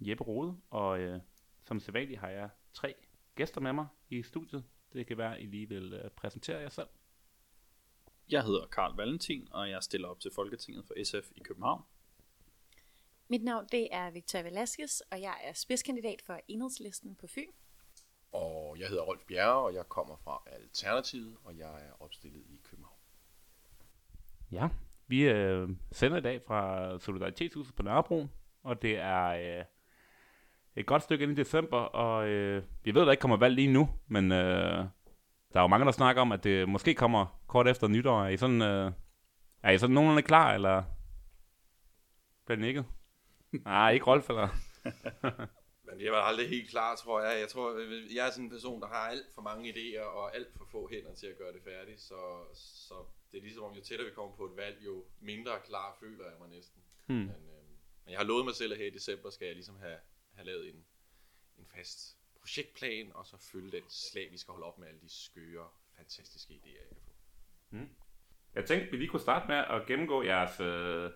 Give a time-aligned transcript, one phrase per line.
[0.00, 1.20] Jeppe Rode, og øh,
[1.64, 2.94] som sædvanligt har jeg tre
[3.34, 4.64] gæster med mig i studiet.
[4.92, 6.88] Det kan være, at I lige vil øh, præsentere jer selv.
[8.28, 11.82] Jeg hedder Karl Valentin, og jeg stiller op til Folketinget for SF i København.
[13.28, 17.50] Mit navn det er Victoria Velasquez, og jeg er spidskandidat for enhedslisten på Fyn.
[18.32, 22.60] Og jeg hedder Rolf Bjerre, og jeg kommer fra Alternativet, og jeg er opstillet i
[22.64, 22.96] København.
[24.52, 24.68] Ja,
[25.06, 28.26] vi øh, sender i dag fra Solidaritetshuset på Nørrebro,
[28.62, 29.64] og det er øh,
[30.76, 33.54] et godt stykke ind i december, og øh, vi ved, at der ikke kommer valg
[33.54, 34.84] lige nu, men øh,
[35.52, 38.24] der er jo mange, der snakker om, at det måske kommer kort efter nytår.
[38.24, 38.92] Er I sådan, øh,
[39.62, 40.82] er I sådan nogenlunde klar, eller
[42.46, 42.84] bliver det ikke?
[43.52, 44.48] Nej, ikke Rolf, eller?
[45.86, 47.40] Men jeg var aldrig helt klar, tror jeg.
[47.40, 47.66] Jeg tror,
[48.14, 50.88] jeg er sådan en person, der har alt for mange idéer og alt for få
[50.92, 52.00] hænder til at gøre det færdigt.
[52.00, 52.20] Så,
[52.54, 52.94] så
[53.32, 56.24] det er ligesom om, jo tættere vi kommer på et valg, jo mindre klar føler
[56.24, 56.82] jeg mig næsten.
[57.06, 57.16] Hmm.
[57.16, 57.64] Men, øh,
[58.04, 59.98] men jeg har lovet mig selv, at her i december skal jeg ligesom have,
[60.40, 60.84] have lavet en,
[61.58, 65.08] en fast projektplan, og så følge den slag, vi skal holde op med alle de
[65.08, 67.12] skøre, fantastiske idéer, jeg kan få.
[67.70, 67.88] Mm.
[68.54, 71.10] Jeg tænkte, vi lige kunne starte med at gennemgå jeres, øh,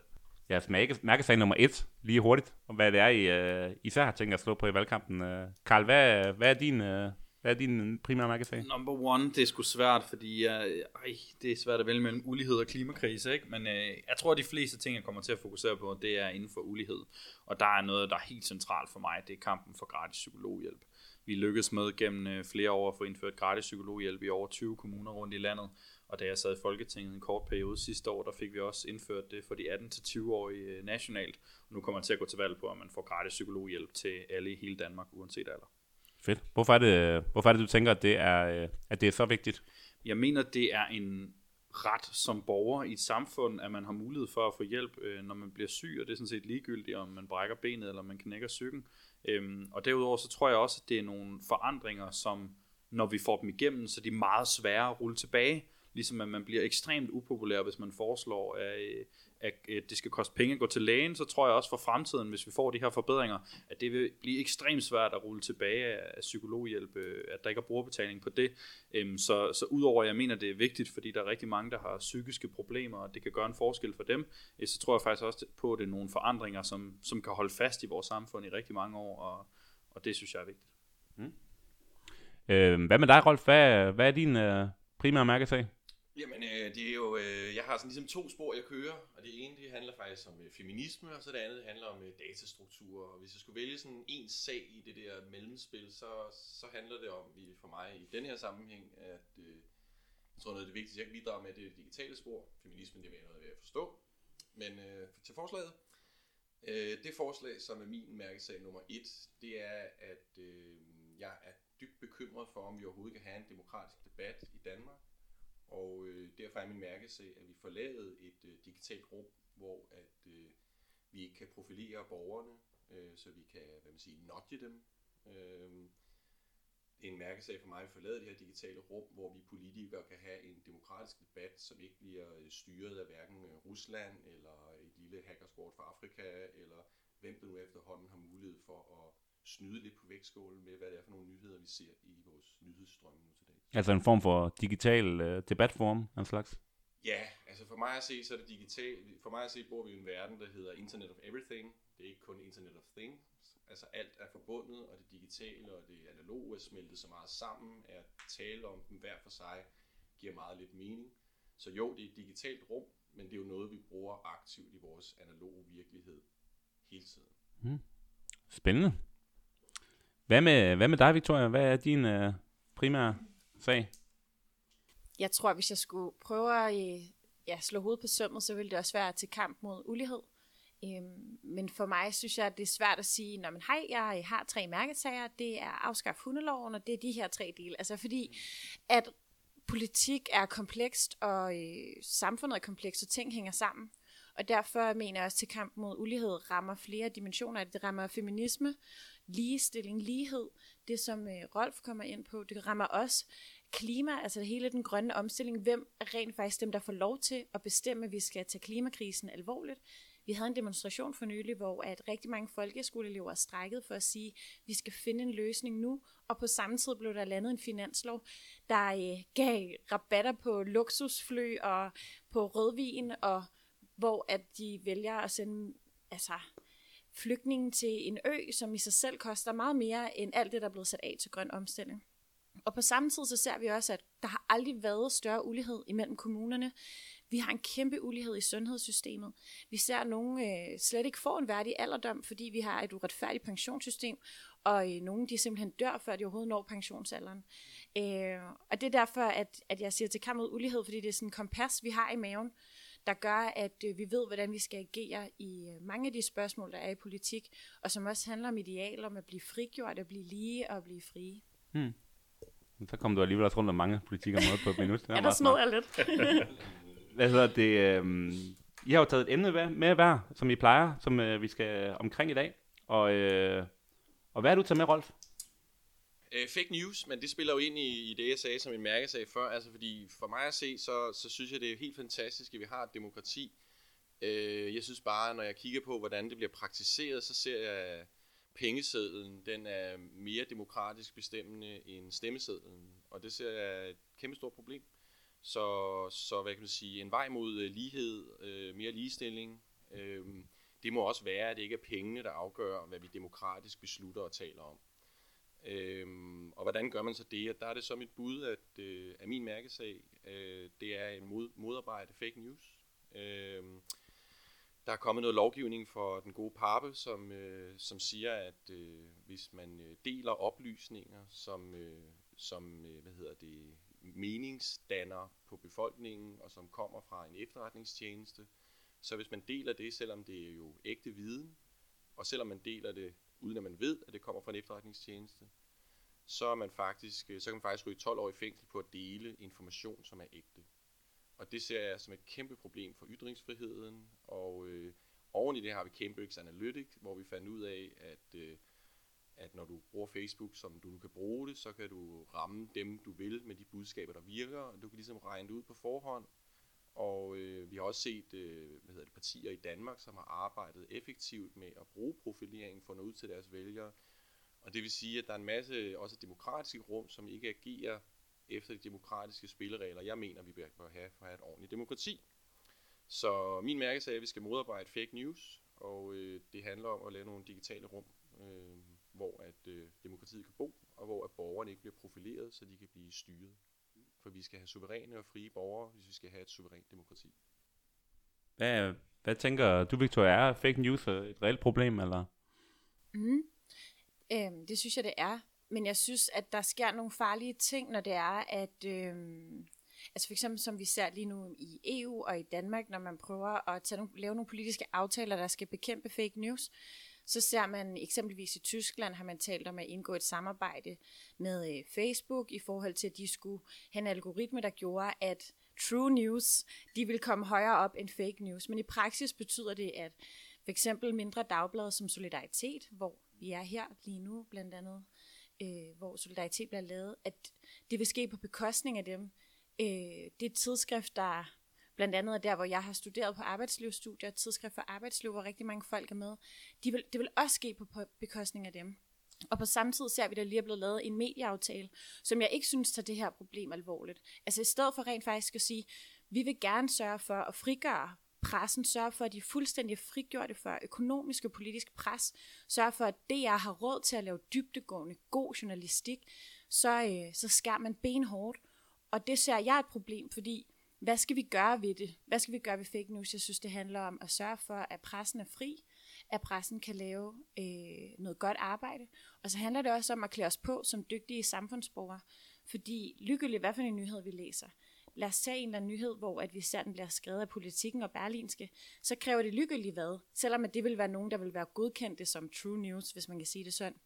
[0.50, 4.12] jeres mærke, mærkesag nummer et lige hurtigt, og hvad det er, I øh, især har
[4.12, 5.22] tænkt at slå på i valgkampen.
[5.22, 6.80] Øh, Karl, hvad, hvad er din...
[6.80, 7.12] Øh,
[7.44, 8.64] hvad er din primære mærkesag?
[8.68, 12.22] Number one, det er sgu svært, fordi øh, ej, det er svært at vælge mellem
[12.24, 13.46] ulighed og klimakrise, ikke?
[13.50, 16.18] men øh, jeg tror, at de fleste ting, jeg kommer til at fokusere på, det
[16.18, 17.00] er inden for ulighed.
[17.46, 20.16] Og der er noget, der er helt centralt for mig, det er kampen for gratis
[20.16, 20.84] psykologhjælp.
[21.26, 24.76] Vi lykkedes med gennem øh, flere år at få indført gratis psykologhjælp i over 20
[24.76, 25.70] kommuner rundt i landet.
[26.08, 28.88] Og da jeg sad i Folketinget en kort periode sidste år, der fik vi også
[28.88, 31.36] indført det for de 18-20-årige øh, nationalt.
[31.68, 33.94] Og nu kommer man til at gå til valg på, at man får gratis psykologhjælp
[33.94, 35.83] til alle i hele Danmark, uanset alder.
[36.24, 36.44] Fedt.
[36.54, 39.26] Hvorfor er det, hvorfor er det du tænker, at det er, at det er så
[39.26, 39.62] vigtigt?
[40.04, 41.34] Jeg mener, det er en
[41.70, 45.22] ret som borger i et samfund, at man har mulighed for at få hjælp, øh,
[45.24, 48.02] når man bliver syg, og det er sådan set ligegyldigt, om man brækker benet eller
[48.02, 48.86] man knækker cyklen.
[49.28, 52.50] Øhm, og derudover så tror jeg også, at det er nogle forandringer, som
[52.90, 55.64] når vi får dem igennem, så de er meget svære at rulle tilbage.
[55.92, 59.04] Ligesom at man bliver ekstremt upopulær, hvis man foreslår, at, øh,
[59.44, 61.76] at øh, det skal koste penge at gå til lægen, så tror jeg også for
[61.76, 63.38] fremtiden, hvis vi får de her forbedringer,
[63.70, 67.58] at det vil blive ekstremt svært at rulle tilbage af psykologhjælp, øh, at der ikke
[67.58, 68.52] er brugerbetaling på det.
[68.94, 71.70] Øhm, så, så udover at jeg mener, det er vigtigt, fordi der er rigtig mange,
[71.70, 74.26] der har psykiske problemer, og det kan gøre en forskel for dem,
[74.58, 77.32] øh, så tror jeg faktisk også på, at det er nogle forandringer, som, som kan
[77.32, 79.46] holde fast i vores samfund i rigtig mange år, og,
[79.90, 80.68] og det synes jeg er vigtigt.
[81.16, 81.32] Mm.
[82.48, 83.44] Øh, hvad med dig, Rolf?
[83.44, 84.68] Hvad, hvad er din øh,
[84.98, 85.66] primære mærkesag?
[86.16, 89.22] Jamen, øh, det er jo, øh, jeg har sådan ligesom to spor, jeg kører, og
[89.22, 92.02] det ene, det handler faktisk om øh, feminisme, og så det andet, det handler om
[92.02, 96.10] øh, datastrukturer, og hvis jeg skulle vælge sådan en sag i det der mellemspil, så,
[96.32, 97.24] så handler det om,
[97.60, 99.56] for mig i den her sammenhæng, at øh,
[100.34, 102.48] jeg tror noget af det vigtigste, jeg kan bidrage med, det er det digitale spor.
[102.62, 103.98] Feminismen, det er noget ved at forstå.
[104.54, 105.72] Men øh, til forslaget,
[106.62, 110.76] øh, det forslag, som er min mærkesag nummer et, det er, at øh,
[111.18, 114.98] jeg er dybt bekymret for, om vi overhovedet kan have en demokratisk debat i Danmark,
[115.74, 119.86] og øh, derfor er min mærkesag, at vi får lavet et øh, digitalt rum, hvor
[119.90, 120.50] at øh,
[121.12, 122.58] vi ikke kan profilere borgerne,
[122.90, 124.82] øh, så vi kan, hvad man siger, nudge dem.
[125.26, 125.88] Øh,
[127.00, 129.34] det er en mærkesag for mig, at vi får lavet det her digitale rum, hvor
[129.34, 133.66] vi politikere kan have en demokratisk debat, som ikke bliver øh, styret af hverken øh,
[133.66, 136.82] Rusland, eller et lille hackerskort fra Afrika, eller
[137.20, 140.98] hvem der nu efterhånden har mulighed for at snyde lidt på vægtskålen med, hvad det
[140.98, 143.56] er for nogle nyheder, vi ser i vores nyhedsstrømme nu til dag.
[143.72, 146.58] Altså en form for digital øh, debatform, en slags?
[147.04, 149.18] Ja, altså for mig at se, så er det digital.
[149.22, 151.74] For mig at se, bor vi i en verden, der hedder Internet of Everything.
[151.98, 153.20] Det er ikke kun Internet of Things.
[153.68, 157.84] Altså alt er forbundet, og det digitale og det analoge er smeltet så meget sammen,
[157.88, 159.64] at tale om dem hver for sig
[160.18, 161.12] giver meget lidt mening.
[161.56, 164.74] Så jo, det er et digitalt rum, men det er jo noget, vi bruger aktivt
[164.74, 166.22] i vores analoge virkelighed
[166.90, 167.28] hele tiden.
[167.60, 167.78] Hmm.
[168.48, 168.92] Spændende.
[170.26, 171.48] Hvad med, hvad med dig, Victoria?
[171.48, 172.32] Hvad er din øh,
[172.74, 173.16] primære
[173.60, 173.90] sag?
[175.18, 177.00] Jeg tror, hvis jeg skulle prøve at øh,
[177.48, 180.20] ja, slå hovedet på sømmet, så ville det også være til kamp mod ulighed.
[180.84, 183.86] Øhm, men for mig synes jeg, at det er svært at sige, Nå, men hej,
[183.88, 187.54] jeg øh, har tre mærkesager, det er afskaf hundeloven, og det er de her tre
[187.56, 187.74] dele.
[187.78, 188.38] Altså fordi,
[188.88, 189.08] at
[189.66, 193.90] politik er komplekst, og øh, samfundet er komplekst, og ting hænger sammen.
[194.38, 197.64] Og derfor mener jeg også, til kamp mod ulighed rammer flere dimensioner.
[197.64, 198.74] Det rammer feminisme,
[199.26, 200.48] ligestilling, lighed,
[200.88, 202.44] det som øh, Rolf kommer ind på.
[202.44, 203.24] Det rammer også
[203.70, 205.62] klima, altså hele den grønne omstilling.
[205.62, 208.60] Hvem er rent faktisk dem, der får lov til at bestemme, at vi skal tage
[208.60, 209.80] klimakrisen alvorligt?
[210.26, 214.28] Vi havde en demonstration for nylig, hvor at rigtig mange folkeskoleelever strækkede for at sige,
[214.28, 217.58] at vi skal finde en løsning nu, og på samme tid blev der landet en
[217.58, 218.24] finanslov,
[218.68, 221.90] der øh, gav rabatter på luksusfly og
[222.30, 223.44] på rødvin, og
[223.96, 225.74] hvor at de vælger at sende
[226.10, 226.32] altså,
[227.16, 230.68] flygtningen til en ø, som i sig selv koster meget mere end alt det, der
[230.68, 232.04] er blevet sat af til grøn omstilling.
[232.64, 235.82] Og på samme tid så ser vi også, at der har aldrig været større ulighed
[235.86, 236.72] imellem kommunerne.
[237.30, 239.32] Vi har en kæmpe ulighed i sundhedssystemet.
[239.70, 242.92] Vi ser, at nogen øh, slet ikke får en værdig alderdom, fordi vi har et
[242.92, 244.16] uretfærdigt pensionssystem,
[244.64, 247.44] og øh, nogen de simpelthen dør, før de overhovedet når pensionsalderen.
[247.98, 248.38] Øh,
[248.70, 251.12] og det er derfor, at, at jeg siger til kamp mod ulighed, fordi det er
[251.12, 252.50] sådan en kompas, vi har i maven,
[253.06, 256.26] der gør, at øh, vi ved, hvordan vi skal agere i øh, mange af de
[256.26, 257.48] spørgsmål, der er i politik,
[257.82, 261.02] og som også handler om idealer om at blive frigjort, at blive lige og blive
[261.12, 261.40] frie.
[261.72, 261.94] Hmm.
[262.88, 265.00] Så kom du alligevel også rundt om mange politikområder på et minut.
[265.08, 266.48] ja, der smed jeg lidt.
[267.16, 267.78] Hvad hedder det?
[267.78, 268.32] Øh,
[268.86, 271.96] I har jo taget et emne med hver, som I plejer, som øh, vi skal
[272.00, 272.54] omkring i dag.
[272.86, 273.66] Og, øh,
[274.34, 275.10] og hvad er du taget med, Rolf?
[276.34, 278.82] Øh, fake news, men det spiller jo ind i, i det, jeg sagde som en
[278.82, 279.48] mærkesag før.
[279.48, 282.60] Altså, fordi for mig at se, så, så synes jeg, det er helt fantastisk, at
[282.60, 283.52] vi har et demokrati.
[284.22, 287.72] Øh, jeg synes bare, når jeg kigger på, hvordan det bliver praktiseret, så ser jeg,
[287.72, 288.06] at
[288.54, 292.94] pengesedlen den er mere demokratisk bestemmende end stemmesedlen.
[293.10, 294.82] Og det ser jeg et kæmpe stort problem.
[295.42, 300.26] Så, så hvad kan man sige, en vej mod øh, lighed, øh, mere ligestilling, øh,
[300.82, 304.22] det må også være, at det ikke er pengene, der afgør, hvad vi demokratisk beslutter
[304.22, 304.78] og taler om.
[305.64, 307.50] Øhm, og hvordan gør man så det?
[307.50, 311.08] Og der er det så mit bud, at, øh, at min mærkesag, øh, det er
[311.08, 312.78] en mod, modarbejde fake news.
[313.14, 313.82] Øhm,
[314.86, 319.04] der er kommet noget lovgivning for den gode pappe, som, øh, som siger, at øh,
[319.26, 322.04] hvis man øh, deler oplysninger, som, øh,
[322.36, 328.46] som øh, hvad hedder det, meningsdanner på befolkningen, og som kommer fra en efterretningstjeneste,
[329.00, 331.56] så hvis man deler det, selvom det er jo ægte viden,
[332.16, 333.14] og selvom man deler det
[333.44, 335.48] uden at man ved, at det kommer fra en efterretningstjeneste,
[336.26, 338.78] så, er man faktisk, øh, så kan man faktisk ryge 12 år i fængsel på
[338.78, 340.64] at dele information, som er ægte.
[341.38, 344.94] Og det ser jeg som et kæmpe problem for ytringsfriheden, og øh,
[345.32, 348.56] oven i det har vi Cambridge Analytica, hvor vi fandt ud af, at, øh,
[349.36, 352.98] at når du bruger Facebook, som du kan bruge det, så kan du ramme dem,
[352.98, 355.74] du vil med de budskaber, der virker, og du kan ligesom regne det ud på
[355.74, 356.26] forhånd,
[356.94, 360.24] og øh, vi har også set øh, hvad hedder det, partier i Danmark, som har
[360.24, 363.92] arbejdet effektivt med at bruge profilering for at nå ud til deres vælgere.
[364.60, 368.00] Og det vil sige, at der er en masse også demokratiske rum, som ikke agerer
[368.48, 372.20] efter de demokratiske spilleregler, jeg mener, vi bør have for at have et ordentligt demokrati.
[373.06, 377.06] Så min mærkesag er, at vi skal modarbejde fake news, og øh, det handler om
[377.06, 378.04] at lave nogle digitale rum,
[378.40, 378.78] øh,
[379.12, 382.76] hvor at øh, demokratiet kan bo, og hvor at borgerne ikke bliver profileret, så de
[382.76, 383.54] kan blive styret.
[384.24, 387.34] For vi skal have suveræne og frie borgere, hvis vi skal have et suverænt demokrati.
[388.56, 390.30] Hvad, hvad tænker du, Victoria?
[390.30, 392.24] Er fake news et reelt problem, eller?
[393.14, 393.42] Mm.
[394.32, 395.40] Øhm, det synes jeg, det er.
[395.68, 398.84] Men jeg synes, at der sker nogle farlige ting, når det er, at...
[398.86, 399.66] Øhm,
[400.14, 403.18] altså for eksempel som vi ser lige nu i EU og i Danmark, når man
[403.18, 406.70] prøver at tage nogle, lave nogle politiske aftaler, der skal bekæmpe fake news,
[407.26, 410.96] så ser man eksempelvis i Tyskland, har man talt om at indgå et samarbejde
[411.38, 415.52] med øh, Facebook i forhold til, at de skulle have en algoritme, der gjorde, at
[415.88, 416.64] true news,
[416.96, 418.68] de vil komme højere op end fake news.
[418.68, 420.12] Men i praksis betyder det, at
[420.64, 425.04] for eksempel mindre dagblade som Solidaritet, hvor vi er her lige nu blandt andet,
[425.62, 427.52] øh, hvor Solidaritet bliver lavet, at
[427.90, 429.30] det vil ske på bekostning af dem.
[429.80, 431.56] Øh, det er et tidsskrift, der
[431.96, 435.66] blandt andet der, hvor jeg har studeret på arbejdslivsstudier, et tidsskrift for arbejdsliv, hvor rigtig
[435.66, 436.36] mange folk er med.
[436.84, 438.96] De vil, det vil også ske på, på bekostning af dem.
[439.50, 441.88] Og på samme tid ser vi, at der lige er blevet lavet en medieaftale,
[442.22, 444.20] som jeg ikke synes tager det her problem alvorligt.
[444.46, 445.84] Altså i stedet for rent faktisk at sige,
[446.30, 450.54] vi vil gerne sørge for at frigøre pressen, sørge for, at de er fuldstændig frigjorte
[450.54, 452.32] for økonomisk og politisk pres,
[452.68, 456.18] sørge for, at DR har råd til at lave dybdegående, god journalistik,
[456.68, 458.58] så, øh, så skærer man benhårdt.
[459.10, 460.73] Og det ser jeg et problem, fordi
[461.04, 462.14] hvad skal vi gøre ved det?
[462.26, 463.32] Hvad skal vi gøre ved fake news?
[463.32, 465.84] Jeg synes, det handler om at sørge for, at pressen er fri,
[466.30, 469.06] at pressen kan lave øh, noget godt arbejde.
[469.42, 472.20] Og så handler det også om at klæde os på som dygtige samfundsborgere.
[472.64, 474.68] Fordi lykkeligt, hvad for en nyhed vi læser,
[475.14, 477.48] lad os tage en eller anden nyhed, hvor at vi ser, den bliver skrevet af
[477.48, 478.70] politikken og berlinske,
[479.02, 480.18] så kræver det lykkeligt hvad.
[480.34, 483.38] Selvom at det vil være nogen, der vil være godkendte som true news, hvis man
[483.38, 483.98] kan sige det sådan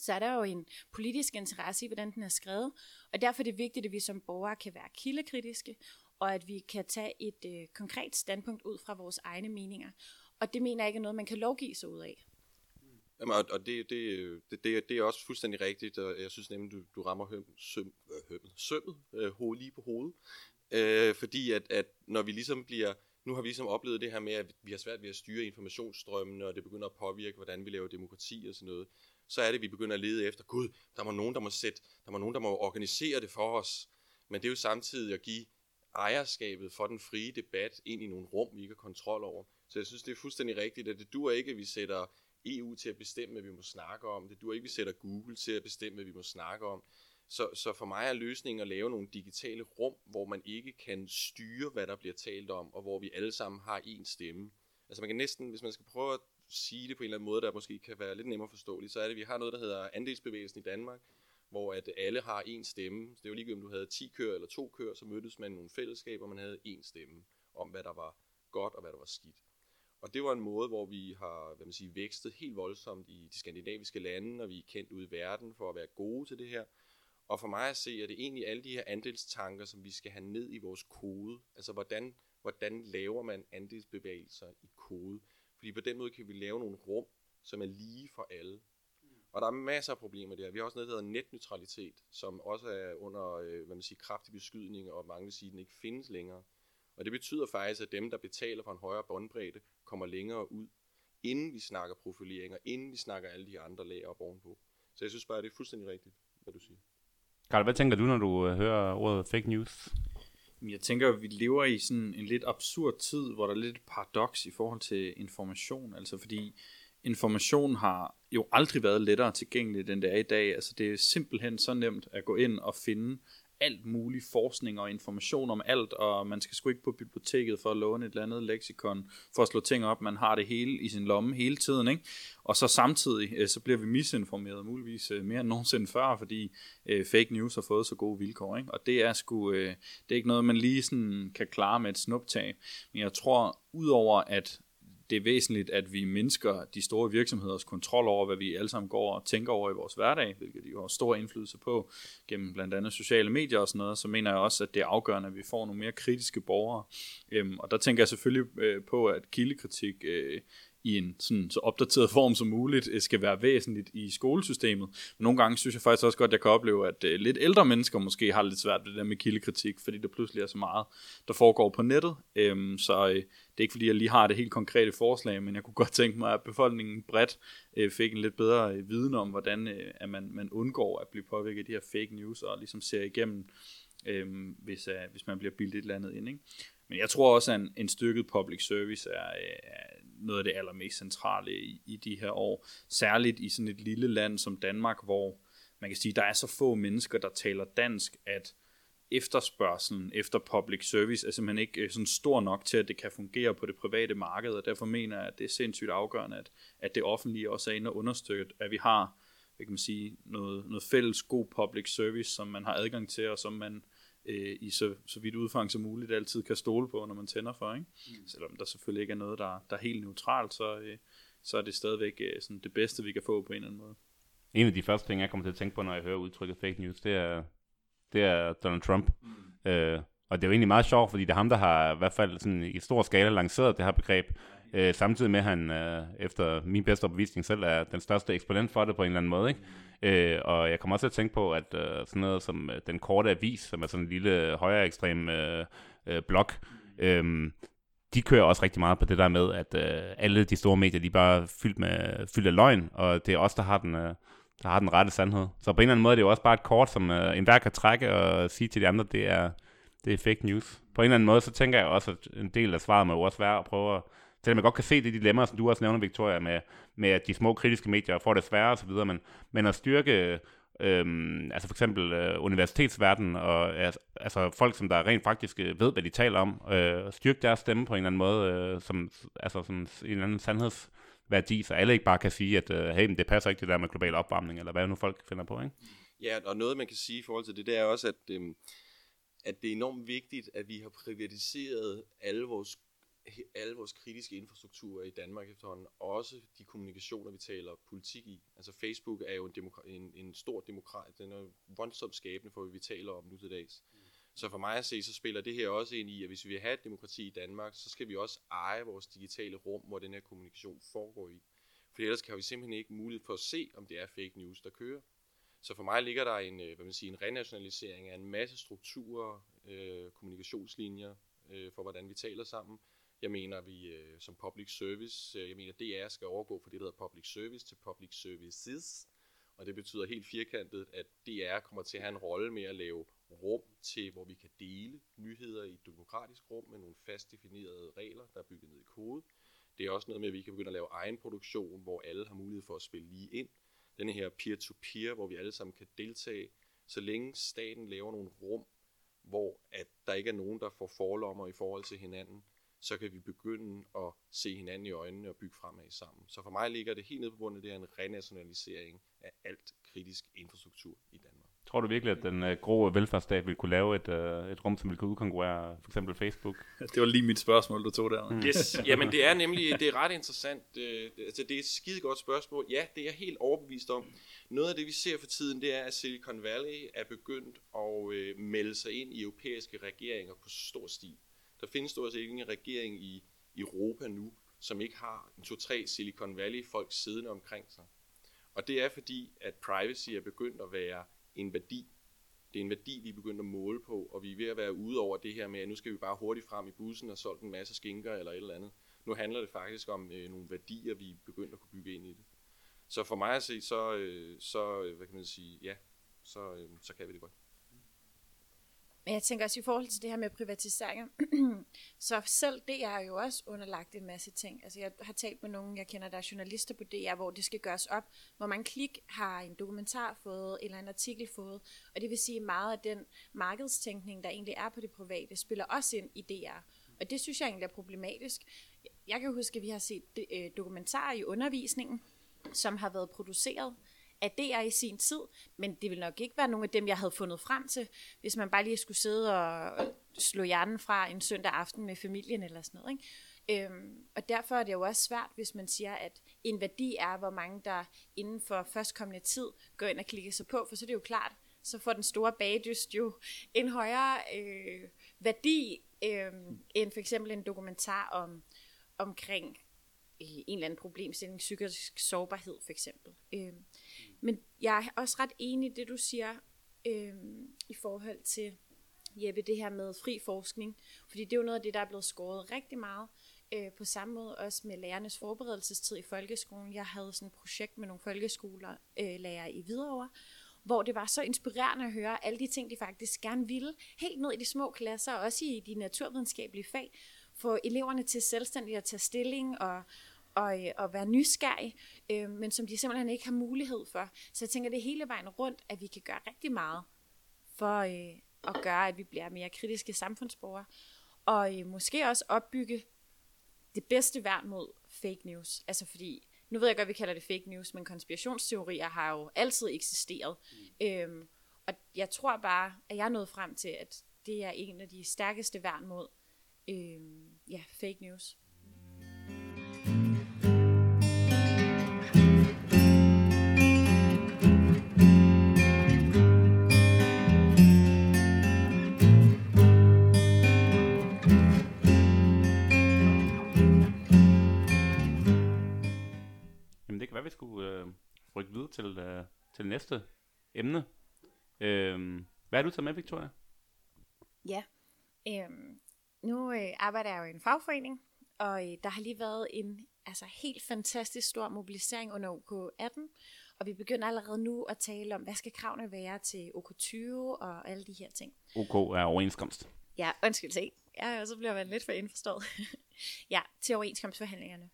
[0.00, 2.72] så er der jo en politisk interesse i, hvordan den er skrevet,
[3.12, 5.76] og derfor er det vigtigt, at vi som borgere kan være kildekritiske,
[6.18, 9.90] og at vi kan tage et øh, konkret standpunkt ud fra vores egne meninger.
[10.40, 12.28] Og det mener jeg ikke er noget, man kan lovgive sig ud af.
[13.20, 16.50] Jamen, og, og det, det, det, det, det er også fuldstændig rigtigt, og jeg synes
[16.50, 20.14] nemlig, du, du rammer høm, søm, øh, høm, sømmet øh, hoved, lige på hovedet.
[20.70, 22.94] Øh, fordi at, at når vi ligesom bliver,
[23.24, 25.44] nu har vi ligesom oplevet det her med, at vi har svært ved at styre
[25.44, 28.88] informationsstrømmene, og det begynder at påvirke, hvordan vi laver demokrati og sådan noget,
[29.28, 31.50] så er det, at vi begynder at lede efter, gud, der må nogen, der må
[31.50, 33.88] sætte, der må nogen, der må organisere det for os.
[34.28, 35.46] Men det er jo samtidig at give
[35.98, 39.44] ejerskabet for den frie debat ind i nogle rum, vi ikke har kontrol over.
[39.68, 42.06] Så jeg synes, det er fuldstændig rigtigt, at det dur ikke, at vi sætter
[42.46, 44.28] EU til at bestemme, hvad vi må snakke om.
[44.28, 46.82] Det dur ikke, at vi sætter Google til at bestemme, hvad vi må snakke om.
[47.28, 51.08] Så, så for mig er løsningen at lave nogle digitale rum, hvor man ikke kan
[51.08, 54.50] styre, hvad der bliver talt om, og hvor vi alle sammen har én stemme.
[54.88, 57.24] Altså man kan næsten, hvis man skal prøve at sige det på en eller anden
[57.24, 59.52] måde, der måske kan være lidt nemmere forståeligt, så er det, at vi har noget,
[59.52, 61.00] der hedder andelsbevægelsen i Danmark,
[61.50, 63.16] hvor at alle har én stemme.
[63.16, 65.52] Så det er ligegyldigt, om du havde 10 køer eller to køer, så mødtes man
[65.52, 67.24] i nogle fællesskaber, og man havde én stemme
[67.54, 68.16] om, hvad der var
[68.50, 69.36] godt og hvad der var skidt.
[70.00, 73.28] Og det var en måde, hvor vi har hvad man siger, vækstet helt voldsomt i
[73.32, 76.38] de skandinaviske lande, og vi er kendt ude i verden for at være gode til
[76.38, 76.64] det her.
[77.28, 80.12] Og for mig at se, er det egentlig alle de her andelstanker, som vi skal
[80.12, 81.40] have ned i vores kode.
[81.56, 85.20] Altså, hvordan, hvordan laver man andelsbevægelser i kode?
[85.56, 87.06] Fordi på den måde kan vi lave nogle rum,
[87.42, 88.60] som er lige for alle.
[89.32, 90.50] Og der er masser af problemer der.
[90.50, 93.98] Vi har også noget, der hedder netneutralitet, som også er under øh, hvad man siger,
[93.98, 96.42] kraftig beskydning, og mange vil sige, at den ikke findes længere.
[96.96, 100.66] Og det betyder faktisk, at dem, der betaler for en højere båndbredde, kommer længere ud,
[101.22, 104.58] inden vi snakker profileringer, inden vi snakker alle de andre lag op ovenpå.
[104.94, 106.78] Så jeg synes bare, det er fuldstændig rigtigt, hvad du siger.
[107.50, 109.88] Karl, hvad tænker du, når du øh, hører ordet fake news?
[110.62, 113.86] Jeg tænker, at vi lever i sådan en lidt absurd tid, hvor der er lidt
[113.86, 115.94] paradoks i forhold til information.
[115.94, 116.54] Altså fordi
[117.04, 120.54] information har jo aldrig været lettere tilgængelig, end det er i dag.
[120.54, 123.18] Altså det er simpelthen så nemt at gå ind og finde
[123.60, 127.70] alt mulig forskning og information om alt, og man skal sgu ikke på biblioteket for
[127.70, 130.80] at låne et eller andet leksikon, for at slå ting op, man har det hele
[130.80, 132.02] i sin lomme hele tiden, ikke?
[132.44, 136.52] Og så samtidig, øh, så bliver vi misinformeret muligvis øh, mere end nogensinde før, fordi
[136.86, 138.70] øh, fake news har fået så gode vilkår, ikke?
[138.74, 139.68] Og det er sgu, øh,
[140.08, 142.54] det er ikke noget, man lige sådan kan klare med et snuptag,
[142.92, 144.60] men jeg tror, udover at
[145.10, 148.88] det er væsentligt, at vi mindsker de store virksomheders kontrol over, hvad vi alle sammen
[148.88, 151.90] går og tænker over i vores hverdag, hvilket de har stor indflydelse på
[152.28, 154.86] gennem blandt andet sociale medier og sådan noget, så mener jeg også, at det er
[154.86, 156.84] afgørende, at vi får nogle mere kritiske borgere.
[157.32, 160.40] Øhm, og der tænker jeg selvfølgelig øh, på, at kildekritik øh,
[160.88, 164.88] i en sådan så opdateret form som muligt, øh, skal være væsentligt i skolesystemet.
[165.18, 167.38] Men nogle gange synes jeg faktisk også godt, at jeg kan opleve, at øh, lidt
[167.40, 170.46] ældre mennesker måske har lidt svært ved det der med kildekritik, fordi der pludselig er
[170.46, 170.86] så meget,
[171.28, 172.14] der foregår på nettet.
[172.36, 173.22] Øhm, så øh, det
[173.58, 176.18] er ikke fordi, jeg lige har det helt konkrete forslag, men jeg kunne godt tænke
[176.18, 177.38] mig, at befolkningen bredt
[177.76, 181.08] øh, fik en lidt bedre øh, viden om, hvordan øh, at man, man undgår at
[181.08, 183.48] blive påvirket af de her fake news, og ligesom ser igennem,
[184.06, 184.26] øh,
[184.58, 186.28] hvis, øh, hvis man bliver bildet et eller andet ind.
[186.28, 186.40] Ikke?
[186.88, 189.86] Men jeg tror også, at en, en styrket public service er, øh, er
[190.20, 192.66] noget af det allermest centrale i, i de her år.
[192.88, 195.38] Særligt i sådan et lille land som Danmark, hvor
[195.80, 198.54] man kan sige, der er så få mennesker, der taler dansk, at
[199.10, 203.10] efterspørgselen efter public service er simpelthen ikke øh, sådan stor nok til, at det kan
[203.16, 206.50] fungere på det private marked, og derfor mener jeg, at det er sindssygt afgørende, at,
[206.78, 209.12] at det offentlige også er inde og understøtte, at vi har
[209.56, 213.28] hvad kan man sige, noget, noget fælles god public service, som man har adgang til,
[213.28, 213.82] og som man øh,
[214.60, 217.74] i så, så vidt udfang som muligt altid kan stole på, når man tænder for.
[217.74, 217.86] Ikke?
[218.08, 218.26] Mm.
[218.26, 220.98] Selvom der selvfølgelig ikke er noget, der, der er helt neutralt, så, øh,
[221.42, 223.80] så er det stadigvæk øh, sådan det bedste, vi kan få på en eller anden
[223.80, 223.94] måde.
[224.54, 226.56] En af de første ting, jeg kommer til at tænke på, når jeg hører udtrykket
[226.60, 227.42] fake news, det er,
[228.12, 229.10] det er Donald Trump.
[229.22, 229.70] Mm.
[229.70, 231.98] Øh, og det er jo egentlig meget sjovt, fordi det er ham, der har i
[231.98, 234.26] hvert fald sådan i stor skala lanceret det her begreb.
[234.72, 238.70] Øh, samtidig med, at han øh, efter min bedste opbevisning selv er den største eksponent
[238.70, 239.48] for det på en eller anden måde.
[239.48, 239.60] Ikke?
[240.02, 242.80] Øh, og jeg kommer også til at tænke på, at øh, sådan noget som øh,
[242.86, 245.64] Den Korte Avis, som er sådan en lille øh, højere ekstrem øh,
[246.06, 246.46] øh, blog,
[246.98, 247.50] øh,
[248.14, 251.00] de kører også rigtig meget på det der med, at øh, alle de store medier,
[251.00, 253.94] de er bare fyldt, med, fyldt af løgn, og det er os, der har den...
[253.94, 254.14] Øh,
[254.62, 255.46] der har den rette sandhed.
[255.60, 257.10] Så på en eller anden måde det er det jo også bare et kort, som
[257.10, 259.50] øh, enhver kan trække og sige til de andre, det er,
[260.04, 260.80] det er fake news.
[260.94, 263.12] På en eller anden måde, så tænker jeg også, at en del af svaret må
[263.12, 264.02] jo også være at prøve at
[264.44, 266.60] selvom man godt kan se det dilemma, som du også nævner, Victoria, med,
[266.96, 269.20] med at de små kritiske medier får det sværere osv., men,
[269.52, 270.38] men at styrke
[270.80, 273.76] øhm, altså for eksempel øh, universitetsverdenen og
[274.16, 277.58] altså folk, som der rent faktisk øh, ved, hvad de taler om, øh, styrke deres
[277.58, 281.74] stemme på en eller anden måde, øh, som, altså sådan en eller anden sandhedsværdi, så
[281.74, 283.88] alle ikke bare kan sige, at øh, hey, men det passer ikke det der med
[283.88, 285.74] global opvarmning, eller hvad nu folk finder på, ikke?
[286.22, 288.54] Ja, og noget man kan sige i forhold til det, det er også, at, øh,
[289.44, 292.78] at det er enormt vigtigt, at vi har privatiseret alle vores
[293.54, 298.42] alle vores kritiske infrastrukturer i Danmark efterhånden, også de kommunikationer, vi taler politik i.
[298.56, 302.62] Altså Facebook er jo en, demokra- en, en stor demokrat, den er voldsomt skabende for,
[302.62, 303.84] hvad vi taler om nu til dags.
[303.92, 303.98] Mm.
[304.34, 306.48] Så for mig at se, så spiller det her også ind i, at hvis vi
[306.48, 309.98] vil have et demokrati i Danmark, så skal vi også eje vores digitale rum, hvor
[309.98, 311.42] den her kommunikation foregår i.
[311.92, 314.60] For ellers kan vi simpelthen ikke mulighed for at se, om det er fake news,
[314.60, 315.00] der kører.
[315.60, 318.56] Så for mig ligger der en, øh, hvad man siger, en renationalisering af en masse
[318.56, 321.14] strukturer, øh, kommunikationslinjer
[321.50, 322.78] øh, for, hvordan vi taler sammen.
[323.22, 326.80] Jeg mener, vi øh, som public service, øh, jeg mener, DR skal overgå fra det,
[326.80, 329.08] der hedder public service til public services.
[329.56, 332.74] Og det betyder helt firkantet, at DR kommer til at have en rolle med at
[332.74, 337.32] lave rum til, hvor vi kan dele nyheder i et demokratisk rum med nogle fast
[337.32, 339.22] definerede regler, der er bygget ned i kode.
[339.78, 342.26] Det er også noget med, at vi kan begynde at lave egen produktion, hvor alle
[342.26, 343.48] har mulighed for at spille lige ind.
[343.98, 346.50] Den her peer-to-peer, hvor vi alle sammen kan deltage,
[346.86, 348.64] så længe staten laver nogle rum,
[349.22, 352.44] hvor at der ikke er nogen, der får forlommer i forhold til hinanden,
[352.80, 356.24] så kan vi begynde at se hinanden i øjnene og bygge fremad sammen.
[356.28, 359.74] Så for mig ligger det helt nede på bunden, det er en renationalisering af alt
[359.92, 361.48] kritisk infrastruktur i Danmark.
[361.70, 364.78] Tror du virkelig, at den uh, grå velfærdsstat ville kunne lave et, uh, et rum,
[364.78, 366.56] som ville kunne udkonkurrere for eksempel Facebook?
[366.94, 368.28] Det var lige mit spørgsmål, du tog der.
[368.28, 368.38] Mm.
[368.46, 370.62] Yes, jamen det er nemlig det er ret interessant.
[370.76, 372.66] Uh, altså det er et skide godt spørgsmål.
[372.70, 374.04] Ja, det er jeg helt overbevist om.
[374.50, 378.04] Noget af det, vi ser for tiden, det er, at Silicon Valley er begyndt at
[378.04, 381.16] uh, melde sig ind i europæiske regeringer på stor stil.
[381.60, 383.24] Der findes stort set ingen regering i
[383.56, 387.84] Europa nu, som ikke har en to-tre Silicon Valley-folk siddende omkring sig.
[388.54, 391.86] Og det er fordi, at privacy er begyndt at være en værdi.
[392.54, 394.56] Det er en værdi, vi er begyndt at måle på, og vi er ved at
[394.56, 397.10] være ude over det her med, at nu skal vi bare hurtigt frem i bussen
[397.10, 398.70] og solgt en masse skinker eller et eller andet.
[399.04, 402.06] Nu handler det faktisk om øh, nogle værdier, vi er begyndt at kunne bygge ind
[402.06, 402.24] i det.
[402.88, 405.76] Så for mig at se, så, øh, så øh, hvad kan man sige, ja,
[406.22, 407.32] så, øh, så kan vi det godt.
[409.04, 411.06] Men jeg tænker også i forhold til det her med privatiseringer,
[411.98, 414.64] så selv det er jo også underlagt en masse ting.
[414.64, 417.44] Altså jeg har talt med nogen, jeg kender, der er journalister på DR, hvor det
[417.44, 418.04] skal gøres op.
[418.36, 421.60] Hvor man klik har en dokumentar fået, eller en artikel fået.
[421.94, 425.64] Og det vil sige, meget af den markedstænkning, der egentlig er på det private, spiller
[425.64, 426.58] også ind i DR.
[427.00, 428.42] Og det synes jeg egentlig er problematisk.
[429.08, 432.02] Jeg kan huske, at vi har set øh, dokumentarer i undervisningen,
[432.52, 433.74] som har været produceret
[434.20, 435.20] af DR i sin tid,
[435.56, 437.88] men det vil nok ikke være nogen af dem, jeg havde fundet frem til,
[438.20, 439.86] hvis man bare lige skulle sidde og
[440.18, 442.92] slå hjernen fra en søndag aften med familien eller sådan noget.
[442.92, 443.04] Ikke?
[443.50, 447.18] Øhm, og derfor er det jo også svært, hvis man siger, at en værdi er,
[447.18, 447.84] hvor mange der
[448.16, 451.00] inden for førstkommende tid går ind og klikker sig på, for så er det jo
[451.00, 453.12] klart, så får den store bagdyst jo
[453.54, 456.32] en højere øh, værdi, øh,
[456.74, 458.42] end for eksempel en dokumentar om
[458.98, 459.58] omkring
[460.20, 463.12] øh, en eller anden problemstilling, psykisk sårbarhed for eksempel.
[463.32, 463.52] Øh,
[464.20, 466.34] men jeg er også ret enig i det, du siger
[466.86, 467.14] øh,
[467.68, 468.52] i forhold til,
[469.16, 470.76] Jeppe, det her med fri forskning.
[471.08, 473.08] Fordi det er jo noget af det, der er blevet skåret rigtig meget.
[473.52, 476.74] Øh, på samme måde også med lærernes forberedelsestid i folkeskolen.
[476.74, 480.08] Jeg havde sådan et projekt med nogle folkeskoler, øh, lærer i Hvidovre,
[480.62, 484.20] hvor det var så inspirerende at høre alle de ting, de faktisk gerne ville, helt
[484.20, 486.98] ned i de små klasser, og også i de naturvidenskabelige fag,
[487.34, 489.82] få eleverne til selvstændigt at tage stilling og,
[490.38, 491.74] og, øh, og være nysgerrig,
[492.10, 494.10] øh, men som de simpelthen ikke har mulighed for.
[494.32, 496.84] Så jeg tænker, det er hele vejen rundt, at vi kan gøre rigtig meget
[497.54, 500.64] for øh, at gøre, at vi bliver mere kritiske samfundsborgere,
[501.26, 502.84] og øh, måske også opbygge
[503.74, 505.64] det bedste værn mod fake news.
[505.68, 509.12] Altså fordi, nu ved jeg godt, at vi kalder det fake news, men konspirationsteorier har
[509.12, 510.36] jo altid eksisteret.
[510.80, 510.86] Mm.
[510.86, 511.28] Øhm,
[511.66, 514.88] og jeg tror bare, at jeg er nået frem til, at det er en af
[514.88, 516.08] de stærkeste værn mod
[516.68, 518.36] øhm, ja, fake news.
[537.24, 537.86] Vi skulle øh,
[538.36, 539.24] rykke videre til, øh,
[539.56, 540.02] til næste
[540.54, 540.84] emne.
[541.60, 543.28] Øh, hvad er du taget med, Victoria?
[544.44, 544.62] Ja,
[545.28, 545.50] øh,
[546.22, 548.00] nu øh, arbejder jeg jo i en fagforening,
[548.38, 553.00] og øh, der har lige været en altså, helt fantastisk stor mobilisering under OK18,
[553.58, 557.68] og vi begynder allerede nu at tale om, hvad skal kravene være til OK20 og
[557.68, 558.32] alle de her ting.
[558.56, 559.70] OK er overenskomst.
[559.98, 560.72] Ja, undskyld se.
[560.96, 562.44] Ja, og så bliver man lidt for indforstået.
[563.30, 564.70] ja, til overenskomstforhandlingerne.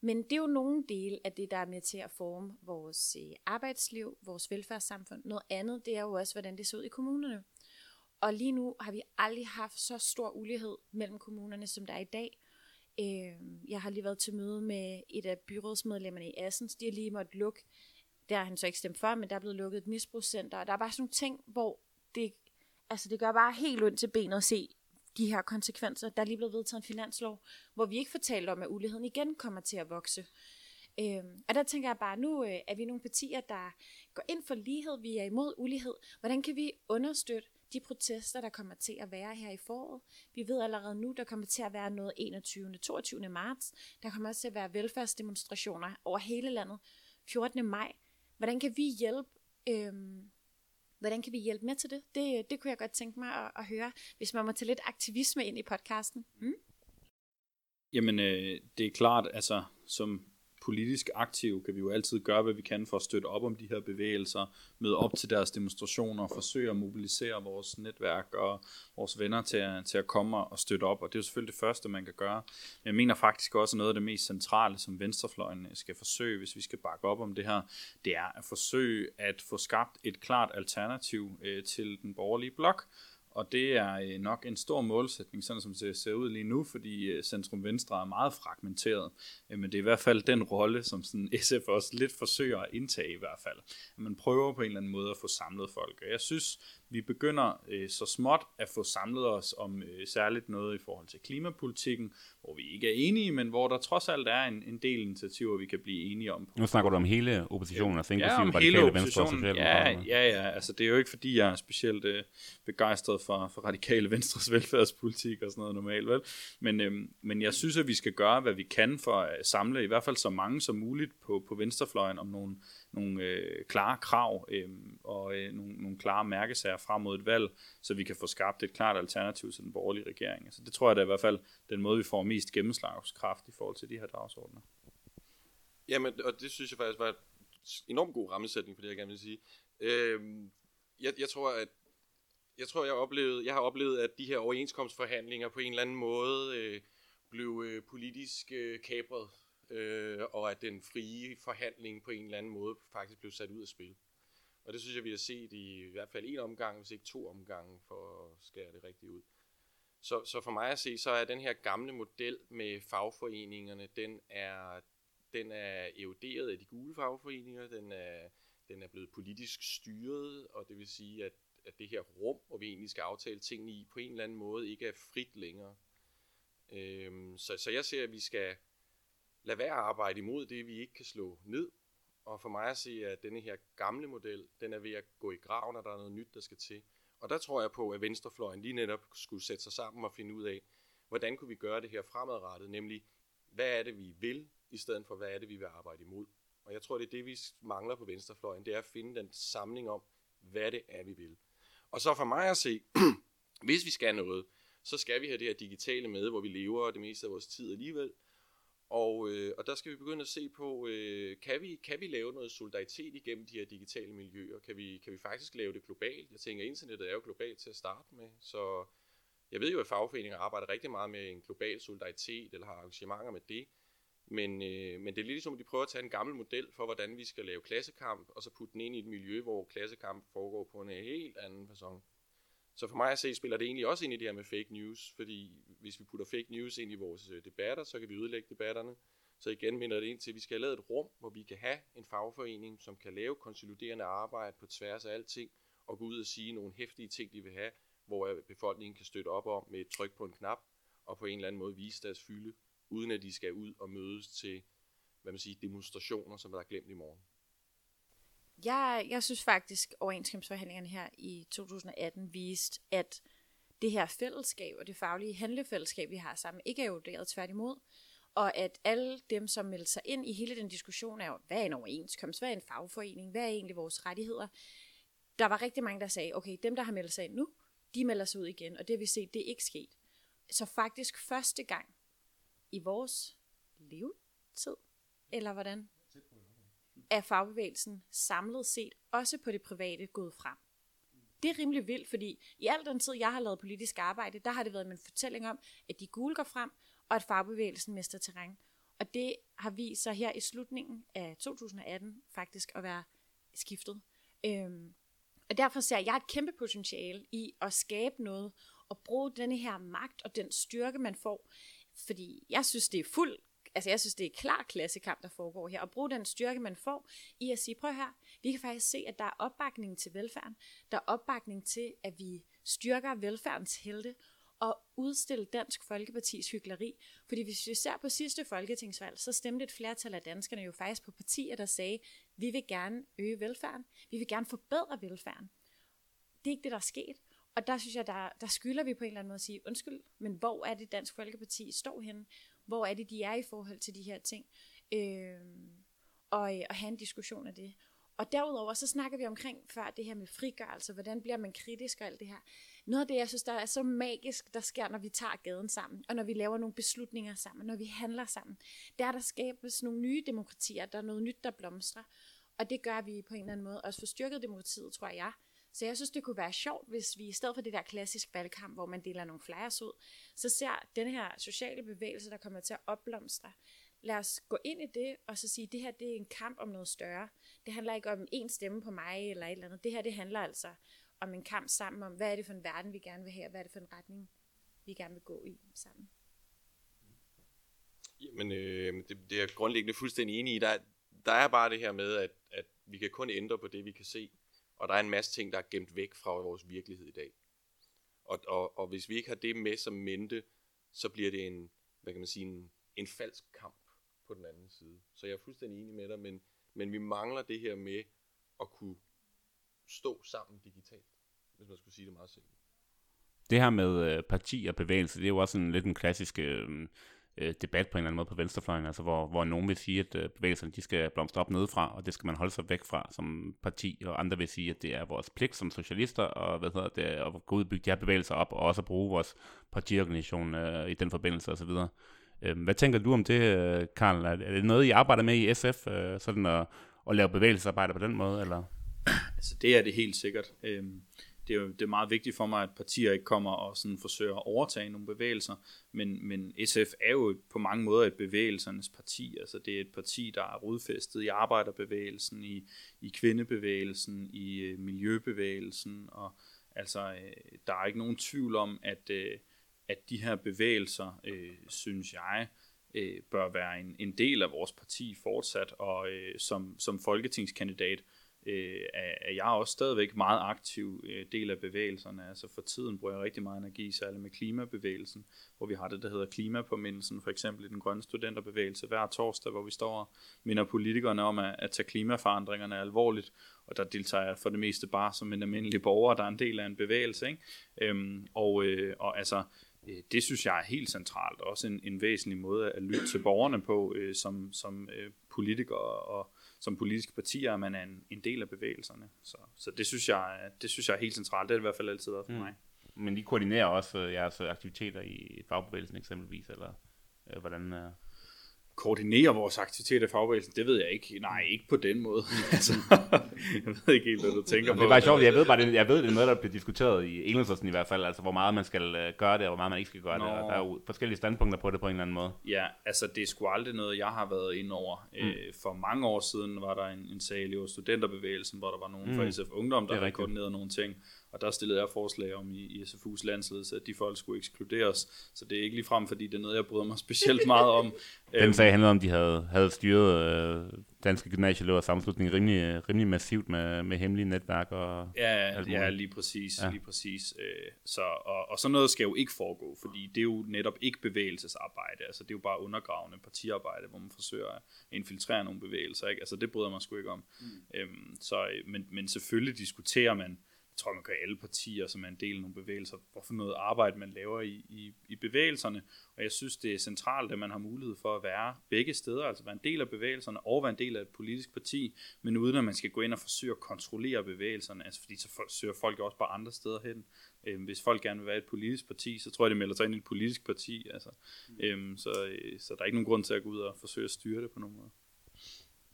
[0.00, 3.16] Men det er jo nogle dele af det, der er med til at forme vores
[3.20, 5.22] øh, arbejdsliv, vores velfærdssamfund.
[5.24, 7.44] Noget andet, det er jo også, hvordan det ser ud i kommunerne.
[8.20, 11.98] Og lige nu har vi aldrig haft så stor ulighed mellem kommunerne, som der er
[11.98, 12.38] i dag.
[13.00, 16.76] Øhm, jeg har lige været til møde med et af byrådsmedlemmerne i Assens.
[16.76, 17.64] De har lige måttet lukke.
[18.28, 20.58] Der har han så ikke stemt for, men der er blevet lukket et misbrugscenter.
[20.58, 21.80] Og der er bare sådan nogle ting, hvor
[22.14, 22.32] det,
[22.90, 24.68] altså det gør bare helt ondt til benet at se,
[25.16, 26.08] de her konsekvenser.
[26.08, 27.42] Der er lige blevet vedtaget en finanslov,
[27.74, 30.26] hvor vi ikke fortalte om, at uligheden igen kommer til at vokse.
[31.00, 33.74] Øhm, og der tænker jeg bare, nu øh, er vi nogle partier, der
[34.14, 35.94] går ind for lighed, vi er imod ulighed.
[36.20, 40.00] Hvordan kan vi understøtte de protester, der kommer til at være her i foråret.
[40.34, 42.78] Vi ved allerede nu, der kommer til at være noget 21.
[42.78, 43.28] 22.
[43.28, 43.72] marts.
[44.02, 46.78] Der kommer også til at være velfærdsdemonstrationer over hele landet
[47.32, 47.64] 14.
[47.64, 47.92] maj.
[48.36, 49.30] Hvordan kan vi hjælpe
[49.68, 50.30] øhm,
[50.98, 52.02] Hvordan kan vi hjælpe med til det?
[52.14, 54.80] Det, det kunne jeg godt tænke mig at, at høre, hvis man må tage lidt
[54.84, 56.24] aktivisme ind i podcasten.
[56.40, 56.54] Mm?
[57.92, 60.26] Jamen, øh, det er klart, altså som
[60.68, 63.56] politisk aktive, kan vi jo altid gøre, hvad vi kan for at støtte op om
[63.56, 64.46] de her bevægelser,
[64.78, 68.60] møde op til deres demonstrationer, forsøge at mobilisere vores netværk og
[68.96, 71.52] vores venner til at, til at komme og støtte op, og det er jo selvfølgelig
[71.52, 72.42] det første, man kan gøre.
[72.84, 76.38] Men jeg mener faktisk også, at noget af det mest centrale, som venstrefløjen skal forsøge,
[76.38, 77.62] hvis vi skal bakke op om det her,
[78.04, 82.84] det er at forsøge at få skabt et klart alternativ øh, til den borgerlige blok,
[83.38, 86.64] og det er øh, nok en stor målsætning, sådan som det ser ud lige nu,
[86.64, 89.10] fordi øh, Centrum Venstre er meget fragmenteret.
[89.50, 92.58] Øh, men det er i hvert fald den rolle, som sådan SF også lidt forsøger
[92.58, 93.58] at indtage i hvert fald.
[93.96, 96.02] At man prøver på en eller anden måde at få samlet folk.
[96.02, 96.58] Og jeg synes,
[96.90, 101.06] vi begynder øh, så småt at få samlet os om øh, særligt noget i forhold
[101.06, 104.78] til klimapolitikken, hvor vi ikke er enige, men hvor der trods alt er en, en
[104.78, 106.48] del initiativer, vi kan blive enige om.
[106.56, 109.42] Nu snakker du om hele oppositionen, altså ja, om hele oppositionen.
[109.42, 112.22] Venstre og ja, ja, ja, altså det er jo ikke fordi, jeg er specielt øh,
[112.66, 116.20] begejstret for, for radikale venstres velfærdspolitik og sådan noget normalt, vel?
[116.60, 119.84] Men, øh, men jeg synes, at vi skal gøre, hvad vi kan for at samle
[119.84, 122.56] i hvert fald så mange som muligt på, på venstrefløjen om nogle
[122.92, 124.68] nogle øh, klare krav øh,
[125.04, 127.50] og øh, nogle, nogle klare mærkesager frem mod et valg,
[127.82, 130.44] så vi kan få skabt et klart alternativ til den borgerlige regering.
[130.44, 131.38] Altså, det tror jeg da i hvert fald
[131.70, 134.60] den måde, vi får mest gennemslagskraft i forhold til de her dagsordner.
[135.88, 137.14] Jamen, og det synes jeg faktisk var en
[137.88, 139.38] enormt god rammesætning for det, jeg gerne vil sige.
[139.80, 140.20] Øh,
[141.00, 141.68] jeg, jeg tror, at
[142.58, 145.96] jeg tror, jeg, oplevede, jeg har oplevet, at de her overenskomstforhandlinger på en eller anden
[145.96, 146.80] måde øh,
[147.30, 149.28] blev øh, politisk øh, kabret
[149.70, 153.62] øh, og at den frie forhandling på en eller anden måde faktisk blev sat ud
[153.62, 153.96] af spil.
[154.64, 157.04] Og det synes jeg, vi har set i, i hvert fald en omgang, hvis ikke
[157.04, 159.22] to omgange, for at skære det rigtigt ud.
[160.00, 164.20] Så, så for mig at se, så er den her gamle model med fagforeningerne, den
[164.28, 164.80] er,
[165.32, 168.28] den er eroderet af de gule fagforeninger, den er,
[168.68, 171.32] den er blevet politisk styret, og det vil sige, at,
[171.66, 174.38] at det her rum, hvor vi egentlig skal aftale tingene i, på en eller anden
[174.38, 175.76] måde ikke er frit længere.
[176.72, 178.56] Øhm, så, så jeg ser, at vi skal,
[179.48, 181.70] lad være at arbejde imod det, vi ikke kan slå ned.
[182.24, 185.30] Og for mig at se, at denne her gamle model, den er ved at gå
[185.30, 186.82] i graven, og der er noget nyt, der skal til.
[187.20, 190.34] Og der tror jeg på, at Venstrefløjen lige netop skulle sætte sig sammen og finde
[190.34, 190.60] ud af,
[191.08, 193.04] hvordan kunne vi gøre det her fremadrettet, nemlig
[193.50, 196.26] hvad er det, vi vil, i stedet for hvad er det, vi vil arbejde imod.
[196.64, 199.32] Og jeg tror, det er det, vi mangler på Venstrefløjen, det er at finde den
[199.32, 200.02] samling om,
[200.40, 201.36] hvad det er, vi vil.
[201.90, 202.80] Og så for mig at se,
[203.68, 204.46] hvis vi skal noget,
[204.82, 207.46] så skal vi have det her digitale med, hvor vi lever det meste af vores
[207.46, 208.12] tid alligevel,
[208.90, 212.06] og, øh, og der skal vi begynde at se på, øh, kan, vi, kan vi
[212.06, 214.58] lave noget solidaritet igennem de her digitale miljøer?
[214.58, 216.30] Kan vi, kan vi faktisk lave det globalt?
[216.30, 218.86] Jeg tænker, internettet er jo globalt til at starte med, så
[219.52, 223.30] jeg ved jo, at fagforeninger arbejder rigtig meget med en global solidaritet, eller har arrangementer
[223.30, 223.66] med det.
[224.26, 226.72] Men, øh, men det er lidt ligesom, at de prøver at tage en gammel model
[226.72, 229.64] for, hvordan vi skal lave klassekamp, og så putte den ind i et miljø, hvor
[229.64, 232.02] klassekamp foregår på en helt anden person.
[232.78, 234.66] Så for mig at se, spiller det egentlig også ind i det her med fake
[234.70, 238.14] news, fordi hvis vi putter fake news ind i vores øh, debatter, så kan vi
[238.14, 238.96] ødelægge debatterne.
[239.38, 241.42] Så igen minder det ind til, at vi skal have lavet et rum, hvor vi
[241.42, 245.50] kan have en fagforening, som kan lave konsoliderende arbejde på tværs af alting,
[245.86, 247.70] og gå ud og sige nogle hæftige ting, de vil have,
[248.06, 250.58] hvor befolkningen kan støtte op om med et tryk på en knap,
[251.06, 252.52] og på en eller anden måde vise deres fylde,
[252.90, 254.62] uden at de skal ud og mødes til
[255.22, 257.20] hvad man siger, demonstrationer, som der er glemt i morgen.
[258.64, 263.22] Jeg, jeg synes faktisk, overenskomstforhandlingerne her i 2018 viste, at
[263.82, 267.76] det her fællesskab og det faglige handlefællesskab, vi har sammen, ikke er vurderet tværtimod.
[268.34, 271.64] Og at alle dem, som melder sig ind i hele den diskussion, er hvad er
[271.64, 274.48] en overenskomst, hvad er en fagforening, hvad er egentlig vores rettigheder.
[275.38, 277.48] Der var rigtig mange, der sagde, okay, dem, der har meldt sig ind nu,
[277.94, 279.98] de melder sig ud igen, og det har vi set, det er ikke sket.
[280.50, 281.86] Så faktisk første gang
[282.72, 283.36] i vores
[283.78, 284.76] levetid,
[285.32, 285.88] eller hvordan?
[287.10, 290.56] Er fagbevægelsen samlet set også på det private gået frem.
[291.42, 294.50] Det er rimelig vildt, fordi i al den tid, jeg har lavet politisk arbejde, der
[294.50, 296.70] har det været min fortælling om, at de gule går frem,
[297.08, 298.58] og at fagbevægelsen mister terræn.
[298.98, 303.04] Og det har vist sig her i slutningen af 2018 faktisk at være
[303.54, 304.00] skiftet.
[304.46, 304.94] Øhm,
[305.50, 308.52] og derfor ser jeg et kæmpe potentiale i at skabe noget,
[308.88, 311.48] og bruge denne her magt og den styrke, man får.
[312.06, 313.38] Fordi jeg synes, det er fuld
[313.78, 316.76] altså jeg synes, det er klar klassekamp, der foregår her, og bruge den styrke, man
[316.76, 317.08] får
[317.40, 320.56] i at sige, prøv her, vi kan faktisk se, at der er opbakning til velfærden,
[320.92, 324.14] der er opbakning til, at vi styrker velfærdens helte,
[324.60, 326.94] og udstille Dansk Folkepartis hyggeleri.
[327.28, 331.02] Fordi hvis vi ser på sidste folketingsvalg, så stemte et flertal af danskerne jo faktisk
[331.02, 331.98] på partier, der sagde,
[332.36, 335.50] vi vil gerne øge velfærden, vi vil gerne forbedre velfærden.
[336.44, 337.16] Det er ikke det, der er sket.
[337.54, 339.60] Og der synes jeg, der, der skylder vi på en eller anden måde at sige,
[339.66, 342.26] undskyld, men hvor er det Dansk Folkeparti står henne?
[342.68, 344.46] Hvor er det, de er i forhold til de her ting?
[344.92, 345.38] Øhm, øh,
[346.30, 347.74] og, og have en diskussion af det.
[348.16, 352.00] Og derudover, så snakker vi omkring før det her med frigørelse, hvordan bliver man kritisk
[352.00, 352.44] og alt det her.
[352.86, 355.68] Noget af det, jeg synes, der er så magisk, der sker, når vi tager gaden
[355.68, 358.58] sammen, og når vi laver nogle beslutninger sammen, når vi handler sammen,
[358.98, 362.02] det er, der skabes nogle nye demokratier, der er noget nyt, der blomstrer.
[362.58, 365.32] Og det gør vi på en eller anden måde også for styrket demokratiet, tror jeg.
[365.78, 368.34] Så jeg synes, det kunne være sjovt, hvis vi i stedet for det der klassisk
[368.34, 369.92] valgkamp, hvor man deler nogle flyers ud,
[370.36, 373.52] så ser den her sociale bevægelse, der kommer til at opblomstre,
[374.02, 376.26] lad os gå ind i det, og så sige, at det her det er en
[376.26, 377.28] kamp om noget større.
[377.66, 379.84] Det handler ikke om en stemme på mig eller et eller andet.
[379.84, 380.74] Det her det handler altså
[381.20, 383.46] om en kamp sammen om, hvad er det for en verden, vi gerne vil have,
[383.46, 384.30] og hvad er det for en retning,
[384.86, 386.10] vi gerne vil gå i sammen.
[388.20, 390.58] Jamen, øh, det, det er jeg grundlæggende fuldstændig enig i.
[390.58, 390.78] Der,
[391.26, 393.92] der er bare det her med, at, at vi kan kun ændre på det, vi
[393.92, 394.30] kan se.
[394.78, 397.32] Og der er en masse ting, der er gemt væk fra vores virkelighed i dag.
[398.24, 400.42] Og, og, og hvis vi ikke har det med som mente,
[400.92, 403.76] så bliver det en, hvad kan man sige, en, en falsk kamp
[404.26, 405.00] på den anden side.
[405.14, 406.40] Så jeg er fuldstændig enig med dig, men,
[406.74, 408.04] men vi mangler det her med
[408.60, 408.96] at kunne
[409.86, 411.06] stå sammen digitalt,
[411.56, 412.54] hvis man skulle sige det meget simpelt.
[413.50, 416.38] Det her med øh, parti og bevægelse, det er jo også en lidt en klassisk
[416.38, 416.88] øh,
[417.38, 420.00] øh, debat på en eller anden måde på venstrefløjen, altså hvor, hvor nogen vil sige,
[420.00, 422.84] at øh, bevægelserne de skal blomstre op nedefra, og det skal man holde sig væk
[422.84, 426.58] fra som parti, og andre vil sige, at det er vores pligt som socialister, og
[426.58, 428.84] hvad hedder det, at gå ud og bygge de her bevægelser op, og også at
[428.84, 429.34] bruge vores
[429.72, 431.70] partiorganisation øh, i den forbindelse osv.
[432.42, 434.24] Øh, hvad tænker du om det, øh, Karl?
[434.24, 436.66] Er, er det noget, I arbejder med i SF, øh, sådan at,
[437.10, 438.62] at lave bevægelsesarbejde på den måde, eller?
[439.36, 440.46] Altså det er det helt sikkert.
[440.62, 441.00] Øhm,
[441.48, 443.98] det er jo det er meget vigtigt for mig, at partier ikke kommer og sådan
[443.98, 445.54] forsøger at overtage nogle bevægelser,
[445.92, 449.36] men, men SF er jo på mange måder et bevægelsernes parti.
[449.40, 452.68] Altså det er et parti, der er rodfæstet i arbejderbevægelsen, i,
[453.00, 456.30] i kvindebevægelsen, i øh, miljøbevægelsen, og
[456.76, 459.38] altså øh, der er ikke nogen tvivl om, at, øh,
[459.88, 462.48] at de her bevægelser, øh, synes jeg,
[462.94, 467.98] øh, bør være en, en del af vores parti fortsat, og øh, som, som folketingskandidat,
[467.98, 468.04] øh,
[468.46, 468.80] Øh,
[469.22, 472.28] er jeg også stadigvæk meget aktiv øh, del af bevægelserne.
[472.28, 475.24] Altså for tiden bruger jeg rigtig meget energi, særligt med klimabevægelsen,
[475.58, 479.52] hvor vi har det, der hedder klimapåmindelsen, for eksempel i den grønne studenterbevægelse hver torsdag,
[479.52, 480.10] hvor vi står og
[480.44, 483.32] minder politikerne om at, at tage klimaforandringerne alvorligt,
[483.66, 486.38] og der deltager jeg for det meste bare som en almindelig borger, der er en
[486.38, 487.28] del af en bevægelse.
[487.28, 487.42] Ikke?
[487.82, 489.42] Øhm, og, øh, og altså,
[489.88, 493.22] øh, det synes jeg er helt centralt, også en, en væsentlig måde at lytte til
[493.22, 498.04] borgerne på, øh, som, som øh, politikere og som politiske partier, at man er en,
[498.10, 499.08] en del af bevægelserne.
[499.22, 501.48] Så, så det, synes jeg, det synes jeg er helt centralt.
[501.48, 502.38] Det har det i hvert fald altid været for mm.
[502.38, 502.54] mig.
[502.94, 506.72] Men I koordinerer også øh, jeres aktiviteter i fagbevægelsen eksempelvis, eller
[507.30, 507.72] øh, hvordan...
[507.72, 507.90] Øh
[508.78, 511.18] koordinere vores aktiviteter i fagbevægelsen, det ved jeg ikke.
[511.20, 512.22] Nej, ikke på den måde.
[512.56, 512.72] altså,
[513.54, 514.80] jeg ved ikke helt, hvad du tænker på.
[514.80, 517.04] Det var sjovt, jeg ved bare, det, jeg ved, det er noget, der bliver diskuteret
[517.04, 519.56] i Engelsen i hvert fald, altså hvor meget man skal uh, gøre det, og hvor
[519.56, 520.24] meget man ikke skal gøre Nå.
[520.24, 522.30] det, og der er jo forskellige standpunkter på det på en eller anden måde.
[522.48, 525.08] Ja, altså det er sgu aldrig noget, jeg har været inde over.
[525.12, 525.28] Mm.
[525.28, 528.88] Øh, for mange år siden var der en, en sag i studenterbevægelsen, hvor der var
[528.88, 529.16] nogen mm.
[529.16, 530.94] fra SF Ungdom, der havde koordineret nogle ting,
[531.32, 535.30] og der stillede jeg forslag om i, i SFU's landsledelse, at de folk skulle ekskluderes.
[535.34, 537.70] Så det er ikke lige frem, fordi det er noget, jeg bryder mig specielt meget
[537.70, 537.92] om.
[538.32, 540.72] Den øhm, sag handlede om, at de havde, havde styret øh,
[541.04, 546.62] danske gymnasieelever sammenslutning rimelig, rimelig massivt med, med hemmelige netværk og Ja, ja lige præcis.
[546.62, 546.70] Ja.
[546.70, 547.34] Lige præcis.
[547.38, 550.74] Øh, så, og, og sådan noget skal jo ikke foregå, fordi det er jo netop
[550.80, 552.04] ikke bevægelsesarbejde.
[552.06, 554.62] Altså, det er jo bare undergravende partiarbejde, hvor man forsøger at
[554.92, 556.08] infiltrere nogle bevægelser.
[556.08, 556.22] Ikke?
[556.22, 557.24] Altså, det bryder man sgu ikke om.
[557.40, 557.46] Mm.
[557.74, 560.38] Øhm, så, øh, men, men selvfølgelig diskuterer man
[560.78, 563.98] tror, man gør alle partier, som er en del af nogle bevægelser, hvorfor noget arbejde
[563.98, 565.82] man laver i, i, i bevægelserne.
[566.16, 569.24] Og jeg synes, det er centralt, at man har mulighed for at være begge steder,
[569.24, 572.36] altså være en del af bevægelserne og være en del af et politisk parti, men
[572.36, 575.74] uden at man skal gå ind og forsøge at kontrollere bevægelserne, altså fordi så søger
[575.80, 577.04] folk også bare andre steder hen.
[577.46, 579.84] Øhm, hvis folk gerne vil være et politisk parti, så tror jeg, det melder sig
[579.84, 580.86] ind i et politisk parti.
[580.94, 581.10] Altså.
[581.48, 581.56] Mm.
[581.60, 584.04] Øhm, så, øh, så der er ikke nogen grund til at gå ud og forsøge
[584.04, 584.90] at styre det på nogen måde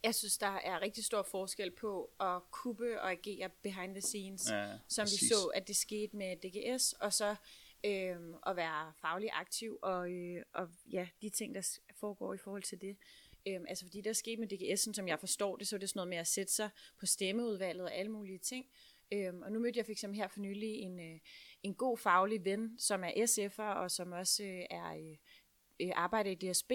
[0.05, 4.49] jeg synes, der er rigtig stor forskel på at kuppe og agere behind the scenes,
[4.51, 5.21] ja, som præcis.
[5.21, 7.35] vi så, at det skete med DGS, og så
[7.85, 8.15] øh,
[8.47, 12.81] at være faglig aktiv, og, øh, og ja, de ting, der foregår i forhold til
[12.81, 12.97] det.
[13.47, 15.97] Øh, altså fordi der skete med DGS'en, som jeg forstår det, så er det sådan
[15.97, 18.65] noget med at sætte sig på stemmeudvalget og alle mulige ting.
[19.11, 21.19] Øh, og nu mødte jeg for eksempel her for nylig en, øh,
[21.63, 25.17] en god faglig ven, som er SF'er, og som også øh, er øh,
[25.79, 26.71] øh arbejder i DSB,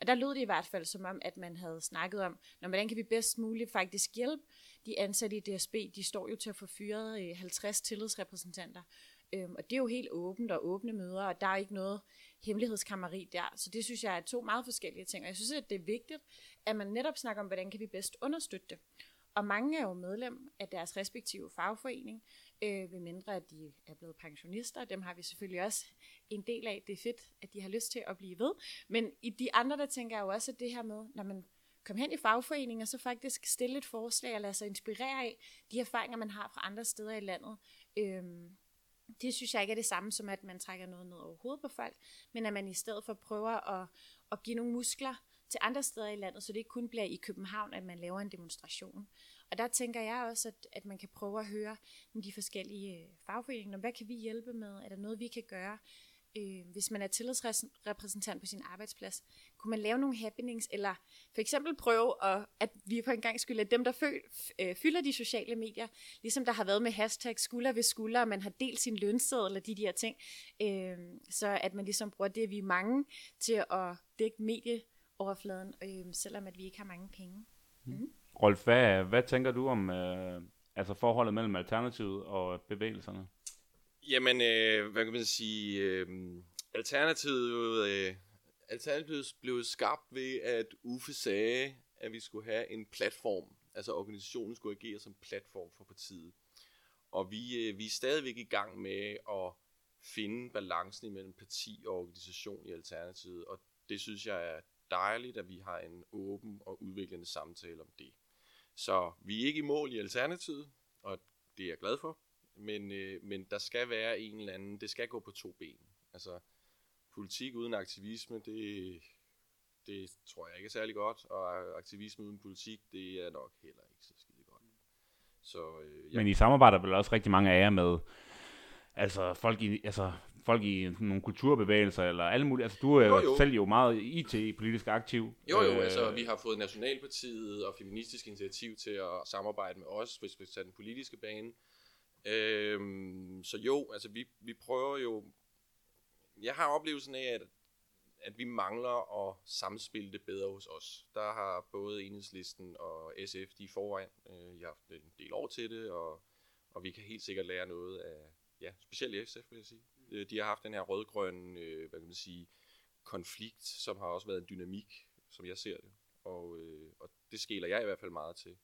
[0.00, 2.68] og der lød det i hvert fald som om, at man havde snakket om, når,
[2.68, 4.42] hvordan kan vi bedst muligt faktisk hjælpe
[4.86, 8.82] de ansatte i DSB, de står jo til at få fyret øh, 50 tillidsrepræsentanter.
[9.32, 12.00] Øhm, og det er jo helt åbent og åbne møder, og der er ikke noget
[12.44, 13.52] hemmelighedskammeri der.
[13.56, 15.24] Så det synes jeg er to meget forskellige ting.
[15.24, 16.22] Og jeg synes, at det er vigtigt,
[16.66, 18.78] at man netop snakker om, hvordan kan vi bedst understøtte det.
[19.34, 22.22] Og mange er jo medlem af deres respektive fagforening,
[22.62, 24.84] øh, ved mindre at de er blevet pensionister.
[24.84, 25.86] Dem har vi selvfølgelig også
[26.30, 26.82] en del af.
[26.86, 28.52] Det er fedt, at de har lyst til at blive ved.
[28.88, 31.44] Men i de andre, der tænker jeg jo også, at det her med, når man
[31.84, 35.36] kom hen i fagforeningen, og så faktisk stille et forslag og lade sig inspirere af
[35.70, 37.56] de erfaringer, man har fra andre steder i landet.
[37.96, 38.56] Øhm,
[39.22, 41.60] det synes jeg ikke er det samme som, at man trækker noget ned over hovedet
[41.60, 41.96] på folk,
[42.32, 43.88] men at man i stedet for prøver at,
[44.32, 45.14] at give nogle muskler
[45.50, 48.20] til andre steder i landet, så det ikke kun bliver i København, at man laver
[48.20, 49.08] en demonstration.
[49.50, 51.76] Og der tænker jeg også, at, at man kan prøve at høre
[52.24, 54.74] de forskellige øh, fagforeninger, hvad kan vi hjælpe med?
[54.84, 55.78] Er der noget, vi kan gøre?
[56.36, 59.22] øh, hvis man er tillidsrepræsentant på sin arbejdsplads,
[59.58, 60.94] kunne man lave nogle happenings, eller
[61.34, 64.20] for eksempel prøve, at, at vi på en gang skulle at dem, der føl,
[64.58, 65.88] øh, fylder de sociale medier,
[66.22, 69.46] ligesom der har været med hashtag skulder ved skulder, og man har delt sin lønseddel
[69.46, 70.16] eller de der ting,
[70.62, 70.98] øh,
[71.30, 73.04] så at man ligesom bruger det, vi er mange,
[73.40, 74.42] til at dække
[75.20, 77.46] medieoverfladen, øh, selvom at vi ikke har mange penge.
[77.84, 77.92] Mm.
[77.92, 78.12] Mm.
[78.42, 80.42] Rolf, hvad, hvad tænker du om øh,
[80.76, 83.28] altså forholdet mellem Alternativet og bevægelserne?
[84.08, 86.08] Jamen, øh, hvad kan man sige, øh,
[86.74, 88.14] alternativet, øh,
[88.68, 94.56] alternativet blev skabt ved, at Uffe sagde, at vi skulle have en platform, altså organisationen
[94.56, 96.32] skulle agere som platform for partiet.
[97.12, 99.52] Og vi, øh, vi er stadigvæk i gang med at
[100.02, 105.48] finde balancen imellem parti og organisation i Alternativet, og det synes jeg er dejligt, at
[105.48, 108.12] vi har en åben og udviklende samtale om det.
[108.74, 110.70] Så vi er ikke i mål i Alternativet,
[111.02, 111.20] og
[111.56, 112.18] det er jeg glad for
[112.60, 115.78] men, øh, men der skal være en eller anden, det skal gå på to ben.
[116.12, 116.38] Altså,
[117.14, 119.00] politik uden aktivisme, det,
[119.86, 123.82] det tror jeg ikke er særlig godt, og aktivisme uden politik, det er nok heller
[123.90, 124.62] ikke så skide godt.
[125.42, 126.18] Så, øh, jeg...
[126.18, 127.98] Men I samarbejder vel også rigtig mange af jer med,
[128.94, 130.12] altså folk i, altså
[130.44, 133.36] folk i nogle kulturbevægelser, eller alle mulige, altså du er jo, jo.
[133.36, 135.34] selv jo meget IT-politisk aktiv.
[135.50, 139.86] Jo jo, øh, altså vi har fået Nationalpartiet og Feministisk Initiativ til at samarbejde med
[139.86, 141.52] os, hvis vi tager den politiske bane.
[142.24, 145.24] Øhm, så jo, altså vi, vi prøver jo...
[146.42, 147.42] Jeg har oplevelsen af, at,
[148.20, 151.06] at vi mangler at samspille det bedre hos os.
[151.14, 154.08] Der har både Enhedslisten og SF, de er foran.
[154.30, 156.22] Øh, jeg har haft en del år til det, og,
[156.74, 158.16] og vi kan helt sikkert lære noget af,
[158.60, 159.82] ja, specielt SF vil jeg sige.
[160.10, 162.48] Øh, de har haft den her rødgrønne, øh, hvad kan man sige,
[163.04, 165.92] konflikt, som har også været en dynamik, som jeg ser det.
[166.24, 168.58] Og, øh, og det skæler jeg i hvert fald meget til.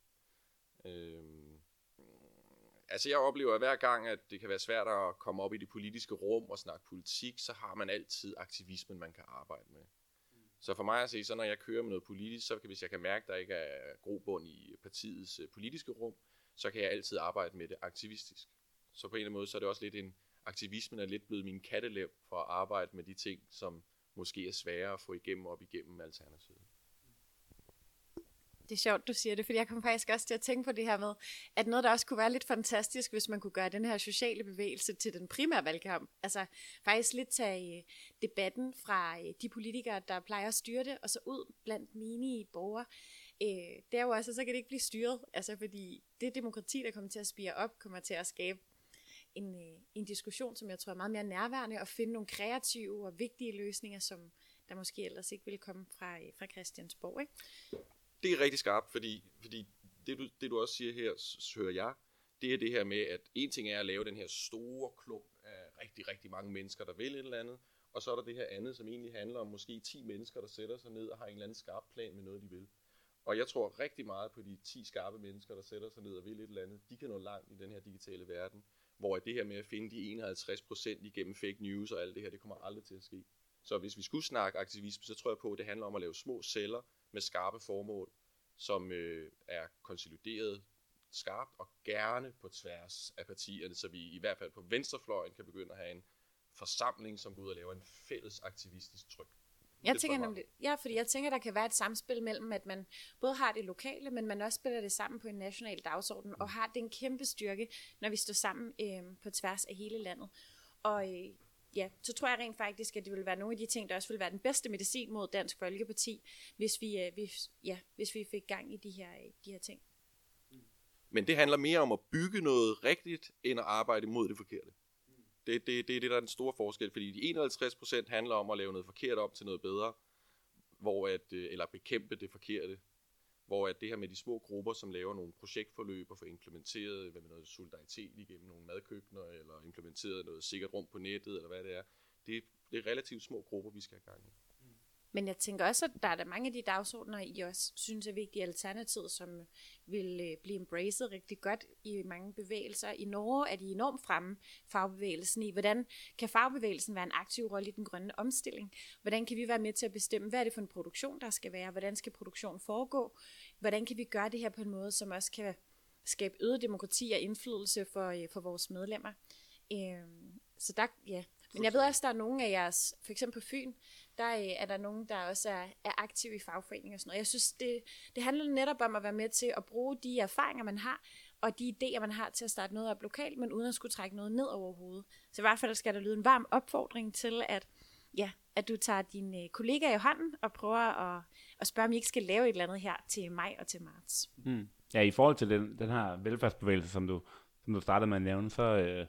[0.85, 1.57] Øh,
[2.89, 5.59] Altså jeg oplever at hver gang, at det kan være svært at komme op i
[5.59, 9.83] det politiske rum og snakke politik, så har man altid aktivismen, man kan arbejde med.
[10.61, 12.83] Så for mig at se, så når jeg kører med noget politisk, så kan, hvis
[12.83, 16.15] jeg kan mærke, at der ikke er grobund i partiets øh, politiske rum,
[16.55, 18.49] så kan jeg altid arbejde med det aktivistisk.
[18.93, 21.27] Så på en eller anden måde, så er det også lidt en, aktivismen er lidt
[21.27, 23.83] blevet min kattelem for at arbejde med de ting, som
[24.15, 26.61] måske er svære at få igennem op igennem alternativet.
[28.69, 30.73] Det er sjovt, du siger det, fordi jeg kom faktisk også til at tænke på
[30.73, 31.15] det her med,
[31.57, 34.45] at noget, der også kunne være lidt fantastisk, hvis man kunne gøre den her sociale
[34.45, 36.11] bevægelse til den primære valgkamp.
[36.23, 36.47] Altså
[36.85, 37.83] faktisk lidt tage øh,
[38.23, 42.45] debatten fra øh, de politikere, der plejer at styre det, og så ud blandt menige
[42.53, 42.85] borgere.
[43.43, 46.83] Øh, det er jo også, så kan det ikke blive styret, altså fordi det demokrati,
[46.83, 48.59] der kommer til at spire op, kommer til at skabe
[49.37, 53.07] en, øh, en diskussion, som jeg tror er meget mere nærværende, og finde nogle kreative
[53.07, 54.33] og vigtige løsninger, som
[54.69, 57.21] der måske ellers ikke ville komme fra, øh, fra Christiansborg.
[57.21, 57.33] Ikke?
[58.23, 59.67] det er rigtig skarpt, fordi, fordi
[60.07, 61.13] det, du, det du også siger her,
[61.59, 61.95] hører jeg,
[62.43, 65.25] det er det her med, at en ting er at lave den her store klump
[65.45, 67.59] af rigtig, rigtig mange mennesker, der vil et eller andet,
[67.93, 70.49] og så er der det her andet, som egentlig handler om måske 10 mennesker, der
[70.49, 72.69] sætter sig ned og har en eller anden skarp plan med noget, de vil.
[73.25, 76.25] Og jeg tror rigtig meget på de 10 skarpe mennesker, der sætter sig ned og
[76.25, 76.81] vil et eller andet.
[76.89, 78.65] De kan nå langt i den her digitale verden,
[78.99, 82.31] hvor det her med at finde de 51% igennem fake news og alt det her,
[82.31, 83.25] det kommer aldrig til at ske.
[83.63, 86.01] Så hvis vi skulle snakke aktivisme, så tror jeg på, at det handler om at
[86.01, 86.83] lave små celler,
[87.13, 88.13] med skarpe formål,
[88.57, 90.65] som øh, er konsolideret
[91.11, 95.45] skarpt og gerne på tværs af partierne, så vi i hvert fald på venstrefløjen kan
[95.45, 96.05] begynde at have en
[96.55, 99.29] forsamling, som går ud og laver en fælles aktivistisk tryk.
[99.87, 102.67] Jeg det tænker nemlig, ja, fordi jeg tænker, der kan være et samspil mellem, at
[102.67, 102.87] man
[103.21, 106.41] både har det lokale, men man også spiller det sammen på en national dagsorden, mm.
[106.41, 107.69] og har det en kæmpe styrke,
[108.01, 110.29] når vi står sammen øh, på tværs af hele landet.
[110.83, 111.31] Og øh,
[111.77, 113.97] ja, så tror jeg rent faktisk, at det vil være nogle af de ting, der
[113.97, 116.23] også vil være den bedste medicin mod Dansk Folkeparti,
[116.57, 119.59] hvis vi, øh, hvis, ja, hvis vi fik gang i de her, øh, de her
[119.59, 119.81] ting.
[121.11, 124.71] Men det handler mere om at bygge noget rigtigt, end at arbejde imod det forkerte.
[125.47, 128.51] Det, det, det er det, der er den store forskel, fordi de 51% handler om
[128.51, 129.93] at lave noget forkert om til noget bedre,
[130.79, 132.79] hvor at, øh, eller bekæmpe det forkerte,
[133.47, 137.13] hvor at det her med de små grupper, som laver nogle projektforløb og får implementeret
[137.13, 141.49] hvad med noget solidaritet igennem nogle madkøkkener, eller implementeret noget sikkert rum på nettet, eller
[141.49, 141.83] hvad det er,
[142.27, 144.33] det, det er relativt små grupper, vi skal have gang i.
[145.17, 148.07] Men jeg tænker også, at der er der mange af de dagsordner, I også synes
[148.07, 149.29] er vigtige alternativet, som
[149.87, 152.91] vil øh, blive embraced rigtig godt i mange bevægelser.
[152.91, 154.37] I Norge er de enormt fremme,
[154.67, 155.87] fagbevægelsen i, hvordan
[156.19, 158.73] kan fagbevægelsen være en aktiv rolle i den grønne omstilling?
[159.03, 161.31] Hvordan kan vi være med til at bestemme, hvad er det for en produktion, der
[161.31, 161.71] skal være?
[161.71, 163.19] Hvordan skal produktionen foregå?
[163.59, 165.55] Hvordan kan vi gøre det her på en måde, som også kan
[166.05, 169.13] skabe øget demokrati og indflydelse for, øh, for vores medlemmer?
[169.73, 171.25] Øh, så der, ja.
[171.55, 173.73] Men jeg ved også, der er nogle af jeres, for eksempel på Fyn,
[174.19, 177.19] der øh, er der nogen, der også er, er aktive i fagforeninger og sådan noget.
[177.19, 177.83] Jeg synes, det,
[178.15, 181.03] det handler netop om at være med til at bruge de erfaringer, man har,
[181.41, 183.93] og de idéer, man har til at starte noget op lokalt, men uden at skulle
[183.93, 185.05] trække noget ned over hovedet.
[185.33, 187.67] Så i hvert fald skal der lyde en varm opfordring til, at,
[188.19, 191.23] ja, at du tager dine øh, kollegaer i hånden og prøver at,
[191.61, 193.83] at spørge, om I ikke skal lave et eller andet her til maj og til
[193.83, 194.31] marts.
[194.37, 194.69] Mm.
[194.95, 197.23] Ja, i forhold til den, den her velfærdsbevægelse, som du,
[197.65, 199.07] som du startede med at nævne, så, øh,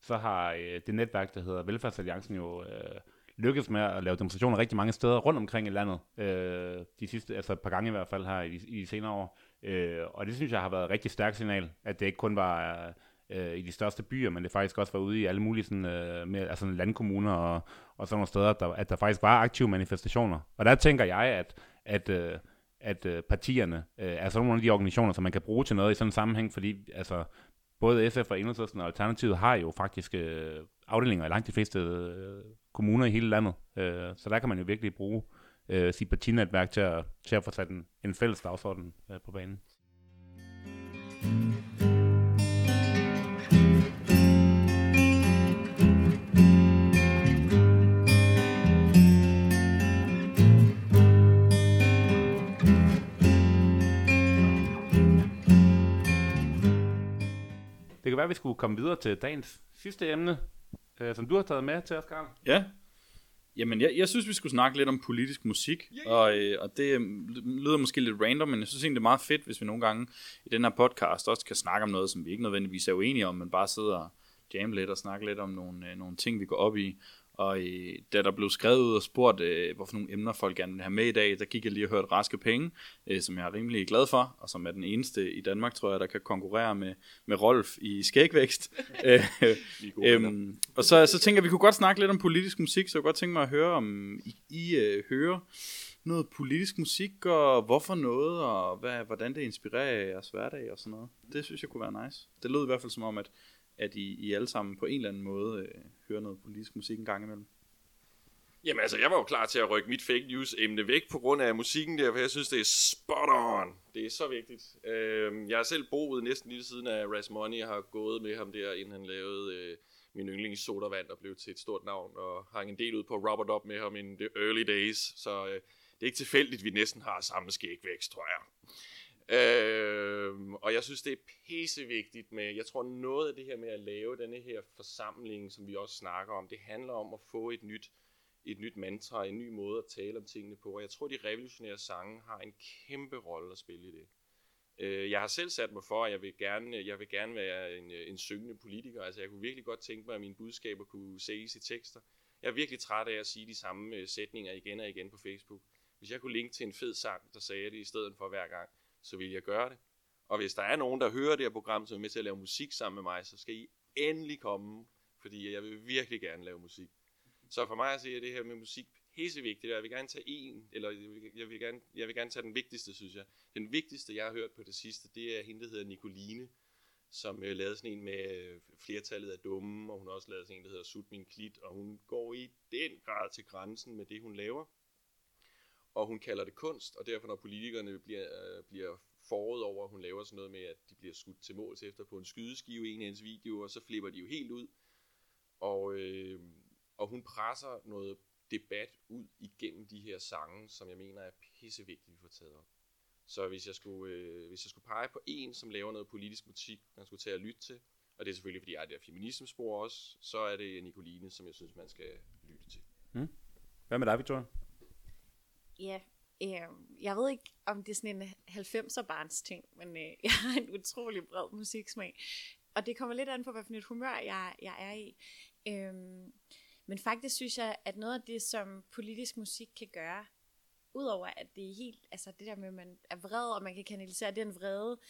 [0.00, 3.00] så har øh, det netværk, der hedder Velfærdsalliancen jo øh,
[3.40, 5.98] lykkedes med at lave demonstrationer rigtig mange steder rundt omkring i landet.
[6.18, 9.10] Øh, de sidste, altså et par gange i hvert fald her i, i de senere
[9.10, 9.38] år.
[9.62, 12.36] Øh, og det synes jeg har været et rigtig stærkt signal, at det ikke kun
[12.36, 12.92] var
[13.30, 15.84] øh, i de største byer, men det faktisk også var ude i alle mulige sådan,
[15.84, 17.60] øh, mere, altså landkommuner og,
[17.96, 20.40] og sådan nogle steder, der, at der faktisk var aktive manifestationer.
[20.56, 22.38] Og der tænker jeg, at, at øh,
[22.80, 25.76] at øh, partierne øh, er sådan nogle af de organisationer, som man kan bruge til
[25.76, 27.24] noget i sådan en sammenhæng, fordi altså,
[27.80, 30.56] både SF og Enhedslisten og Alternativet har jo faktisk øh,
[30.88, 33.54] afdelinger i langt de fleste øh, kommuner i hele landet.
[33.76, 35.22] Øh, så der kan man jo virkelig bruge
[35.68, 39.32] øh, sit partinetværk til at, til at få sat en, en fælles dagsorden øh, på
[39.32, 39.60] banen.
[58.04, 60.38] Det kan være, at vi skulle komme videre til dagens sidste emne,
[61.00, 62.26] øh, som du har taget med til os, Karl.
[62.46, 62.64] Ja.
[63.56, 66.06] Jamen, jeg, jeg synes, vi skulle snakke lidt om politisk musik, yeah.
[66.06, 67.00] og, øh, og det øh,
[67.44, 69.80] lyder måske lidt random, men jeg synes egentlig, det er meget fedt, hvis vi nogle
[69.80, 70.06] gange
[70.44, 73.26] i den her podcast også kan snakke om noget, som vi ikke nødvendigvis er uenige
[73.26, 74.08] om, men bare sidder og
[74.54, 76.98] jamme lidt og snakke lidt om nogle, øh, nogle ting, vi går op i.
[77.34, 80.72] Og øh, da der blev skrevet ud og spurgt, øh, hvorfor nogle emner folk gerne
[80.72, 82.70] vil have med i dag, der gik jeg lige og hørte Raske Penge,
[83.06, 85.90] øh, som jeg er rimelig glad for, og som er den eneste i Danmark, tror
[85.90, 86.94] jeg, der kan konkurrere med,
[87.26, 88.72] med Rolf i skægvækst.
[89.04, 89.24] øh,
[90.04, 92.98] øhm, og så, så tænker jeg, vi kunne godt snakke lidt om politisk musik, så
[92.98, 95.38] jeg kunne godt tænke mig at høre, om I, I øh, hører
[96.04, 100.90] noget politisk musik, og hvorfor noget, og hvad, hvordan det inspirerer jeres hverdag og sådan
[100.90, 101.08] noget.
[101.32, 102.28] Det synes jeg kunne være nice.
[102.42, 103.30] Det lød i hvert fald som om, at
[103.80, 106.98] at I, I alle sammen på en eller anden måde øh, høre noget politisk musik
[106.98, 107.46] en gang imellem?
[108.64, 111.18] Jamen altså, jeg var jo klar til at rykke mit fake news emne væk på
[111.18, 113.74] grund af musikken der, for jeg synes, det er spot on.
[113.94, 114.62] Det er så vigtigt.
[114.84, 118.52] Øh, jeg har selv boet næsten lige siden at Ras Money, har gået med ham
[118.52, 119.76] der, inden han lavede øh,
[120.14, 123.16] min yndlings sodavand, og blev til et stort navn, og hang en del ud på
[123.16, 126.64] Robert Up med ham in the early days, så øh, det er ikke tilfældigt, at
[126.64, 128.70] vi næsten har samme skægvækst, tror jeg.
[129.32, 131.16] Øh, og jeg synes, det er
[131.46, 135.66] pissevigtigt med, jeg tror noget af det her med at lave denne her forsamling, som
[135.66, 137.90] vi også snakker om, det handler om at få et nyt,
[138.44, 140.70] et nyt mantra, en ny måde at tale om tingene på.
[140.72, 142.54] Og jeg tror, de revolutionære sange har en
[142.86, 144.08] kæmpe rolle at spille i det.
[144.78, 147.78] Øh, jeg har selv sat mig for, at jeg vil gerne, jeg vil gerne være
[147.78, 149.02] en, en syngende politiker.
[149.02, 152.00] Altså, jeg kunne virkelig godt tænke mig, at mine budskaber kunne ses i tekster.
[152.42, 155.16] Jeg er virkelig træt af at sige de samme øh, sætninger igen og igen på
[155.16, 155.60] Facebook.
[155.98, 158.48] Hvis jeg kunne linke til en fed sang, der sagde det i stedet for hver
[158.48, 158.68] gang,
[159.02, 159.78] så vil jeg gøre det.
[160.28, 162.24] Og hvis der er nogen, der hører det her program, som er med til at
[162.24, 164.86] lave musik sammen med mig, så skal I endelig komme,
[165.22, 166.88] fordi jeg vil virkelig gerne lave musik.
[167.50, 169.64] Så for mig at se, at det her med musik vigtigt.
[169.64, 170.90] Jeg vil gerne tage en, eller
[171.34, 173.24] jeg vil gerne, jeg vil gerne tage den vigtigste, synes jeg.
[173.54, 176.48] Den vigtigste, jeg har hørt på det sidste, det er hende, der hedder Nicoline,
[177.10, 180.46] som øh, lavede sådan en med øh, flertallet af dumme, og hun har også lavet
[180.46, 183.96] sådan en, der hedder Sut min klit, og hun går i den grad til grænsen
[183.96, 184.64] med det, hun laver
[185.94, 188.96] og hun kalder det kunst, og derfor når politikerne bliver, øh, bliver
[189.28, 192.18] foråret over, hun laver sådan noget med, at de bliver skudt til mål efter på
[192.18, 194.66] en skydeskive i en af hendes videoer, så flipper de jo helt ud,
[195.60, 196.40] og, øh,
[196.96, 198.18] og hun presser noget
[198.50, 202.66] debat ud igennem de her sange, som jeg mener er pissevigtigt, vi får taget op.
[203.26, 206.46] Så hvis jeg skulle, øh, hvis jeg skulle pege på en, som laver noget politisk
[206.46, 207.80] musik, man skulle tage at lytte til,
[208.16, 211.46] og det er selvfølgelig, fordi jeg er der feminismespor også, så er det Nicoline, som
[211.46, 212.18] jeg synes, man skal
[212.48, 212.82] lytte til.
[213.12, 213.28] Mm.
[213.88, 214.44] Hvad med dig, Victoria?
[215.80, 216.00] Ja,
[216.42, 216.68] øh,
[217.00, 220.60] jeg ved ikke, om det er sådan en 90'er barns ting, men øh, jeg har
[220.60, 222.18] en utrolig bred musiksmag.
[222.74, 225.16] Og det kommer lidt an på, hvilket humør jeg, jeg er i.
[225.68, 225.94] Øh,
[226.86, 230.26] men faktisk synes jeg, at noget af det, som politisk musik kan gøre,
[230.94, 233.74] udover at det er helt, altså det der med, at man er vred, og man
[233.74, 235.00] kan kanalisere den vrede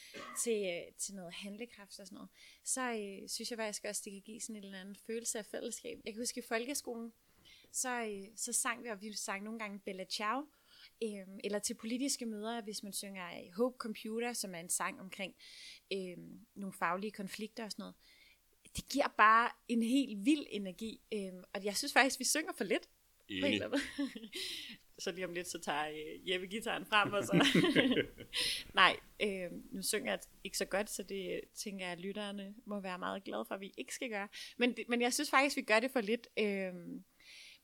[0.45, 2.31] til, øh, til noget handlekraft og sådan noget,
[2.65, 5.47] så øh, synes jeg faktisk også, det kan give sådan en eller anden følelse af
[5.47, 6.01] fællesskab.
[6.05, 7.13] Jeg kan huske i folkeskolen,
[7.73, 10.47] så, øh, så sang vi, og vi sang nogle gange Bella Ciao,
[11.03, 15.01] øh, eller til politiske møder, hvis man synger øh, Hope Computer, som er en sang
[15.01, 15.35] omkring
[15.93, 16.17] øh,
[16.55, 17.95] nogle faglige konflikter og sådan noget.
[18.77, 22.65] Det giver bare en helt vild energi, øh, og jeg synes faktisk, vi synger for
[22.65, 22.89] lidt.
[23.29, 23.61] Enig.
[24.99, 27.47] så lige om lidt, så tager øh, Jeppe gitaren frem, og så...
[28.75, 32.81] Nej, øh, nu synger jeg ikke så godt, så det tænker jeg, at lytterne må
[32.81, 34.29] være meget glade for, at vi ikke skal gøre.
[34.59, 36.29] Men, det- men jeg synes faktisk, vi gør det for lidt.
[36.39, 36.75] Øh,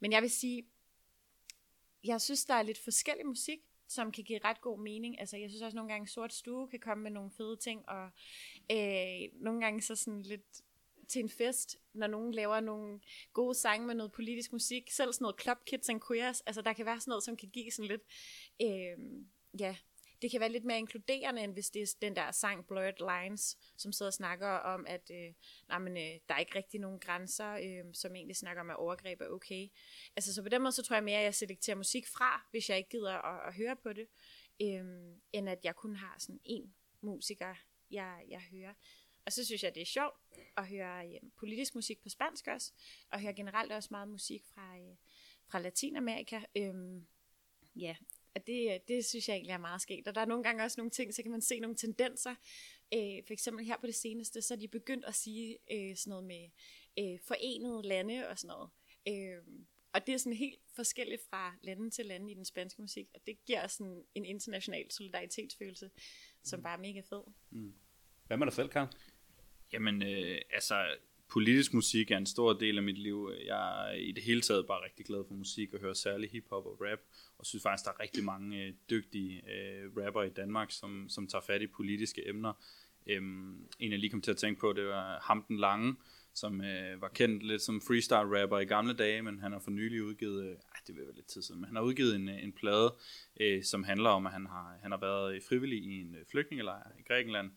[0.01, 0.63] men jeg vil sige,
[2.07, 5.21] jeg synes, der er lidt forskellig musik, som kan give ret god mening.
[5.21, 8.11] Altså, jeg synes også nogle gange, Sort Stue kan komme med nogle fede ting, og
[8.73, 10.63] øh, nogle gange så sådan lidt
[11.09, 13.01] til en fest, når nogen laver nogle
[13.33, 16.73] gode sange med noget politisk musik, selv sådan noget Club Kids and Queers, altså der
[16.73, 18.03] kan være sådan noget, som kan give sådan lidt,
[18.63, 18.99] øh,
[19.61, 19.77] ja,
[20.23, 23.59] det kan være lidt mere inkluderende, end hvis det er den der sang Blurred Lines,
[23.77, 25.35] som sidder og snakker om, at øh,
[25.69, 28.77] nej, men, øh, der er ikke rigtig nogen grænser, øh, som egentlig snakker om, at
[28.77, 29.69] overgreb er okay.
[30.17, 32.69] Altså, så på den måde, så tror jeg mere, at jeg selekterer musik fra, hvis
[32.69, 34.07] jeg ikke gider at, at høre på det,
[34.63, 34.85] øh,
[35.33, 37.55] end at jeg kun har sådan en musiker,
[37.91, 38.75] jeg, jeg hører.
[39.27, 40.15] Og så synes jeg, det er sjovt
[40.57, 42.73] at høre øh, politisk musik på spansk også,
[43.11, 44.97] og høre generelt også meget musik fra, øh,
[45.49, 46.41] fra Latinamerika.
[46.57, 46.75] Øh,
[47.77, 47.97] ja,
[48.37, 50.09] og det, det synes jeg egentlig er meget sket.
[50.09, 52.35] Og der er nogle gange også nogle ting, så kan man se nogle tendenser.
[52.95, 56.11] Øh, for eksempel her på det seneste, så er de begyndt at sige øh, sådan
[56.11, 56.49] noget med
[56.99, 58.71] øh, forenede lande og sådan noget.
[59.09, 59.43] Øh,
[59.93, 63.21] og det er sådan helt forskelligt fra lande til lande i den spanske musik, og
[63.27, 65.91] det giver sådan en international solidaritetsfølelse,
[66.43, 67.23] som bare er mega fed.
[68.27, 68.89] Hvad med dig selv, Karl?
[69.73, 70.97] Jamen, øh, altså,
[71.29, 73.31] politisk musik er en stor del af mit liv.
[73.47, 76.67] Jeg er i det hele taget bare rigtig glad for musik og hører særligt hiphop
[76.67, 76.99] og rap,
[77.39, 81.27] og synes faktisk, der er rigtig mange øh, dygtige øh, rapper i Danmark, som, som
[81.27, 82.53] tager fat i politiske emner.
[83.07, 85.97] Øhm, en, jeg lige kom til at tænke på, det var Ham den Lange,
[86.37, 89.71] som øh, var kendt lidt som freestyle rapper i gamle dage, men han har for
[89.71, 90.57] nylig udgivet, øh,
[90.87, 92.95] det vil være lidt tid siden, men han har udgivet en, øh, en plade,
[93.41, 96.25] øh, som handler om, at han har, han har været øh, frivillig i en øh,
[96.31, 97.51] flygtningelejr i Grækenland.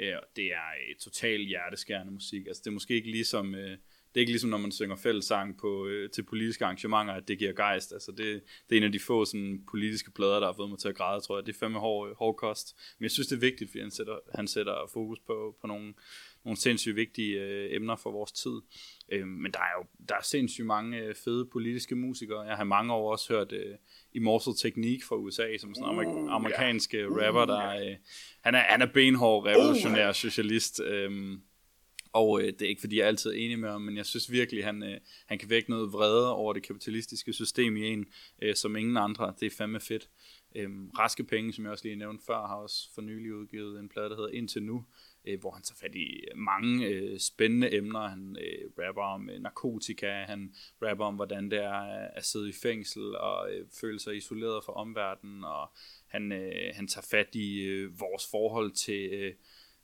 [0.00, 2.46] Øh, og det er øh, totalt hjerteskærende musik.
[2.46, 3.54] Altså det er måske ikke ligesom...
[3.54, 3.78] Øh,
[4.14, 7.38] det er ikke ligesom, når man synger fællessang på, øh, til politiske arrangementer, at det
[7.38, 7.92] giver gejst.
[7.92, 10.78] Altså det, det er en af de få sådan, politiske plader, der har fået mig
[10.78, 11.46] til at græde, tror jeg.
[11.46, 12.76] Det er fandme hård, hård kost.
[12.98, 15.94] Men jeg synes, det er vigtigt, fordi han sætter, han sætter fokus på, på nogle,
[16.44, 18.60] nogle sindssygt vigtige øh, emner for vores tid.
[19.12, 22.40] Øh, men der er jo der er sindssygt mange øh, fede politiske musikere.
[22.40, 23.76] Jeg har mange år også hørt øh,
[24.12, 27.96] Immortal Technique fra USA, som sådan en amerik- amerikansk øh, rapper, der øh,
[28.40, 30.80] han, er, han er benhård, revolutionær socialist.
[30.80, 31.38] Øh,
[32.14, 34.30] og øh, det er ikke fordi, jeg er altid enig med ham, men jeg synes
[34.30, 38.06] virkelig, han, øh, han kan vække noget vrede over det kapitalistiske system i en,
[38.42, 39.34] øh, som ingen andre.
[39.40, 40.08] Det er fandme fedt.
[40.56, 43.88] Øhm, Raske Penge, som jeg også lige nævnte før, har også for nylig udgivet en
[43.88, 44.84] plade, der hedder Indtil Nu,
[45.24, 48.08] øh, hvor han tager fat i øh, mange øh, spændende emner.
[48.08, 52.48] Han øh, rapper om øh, narkotika, han rapper om, hvordan det er øh, at sidde
[52.48, 55.72] i fængsel og øh, føle sig isoleret fra omverdenen, og
[56.06, 59.10] han, øh, han tager fat i øh, vores forhold til...
[59.12, 59.34] Øh,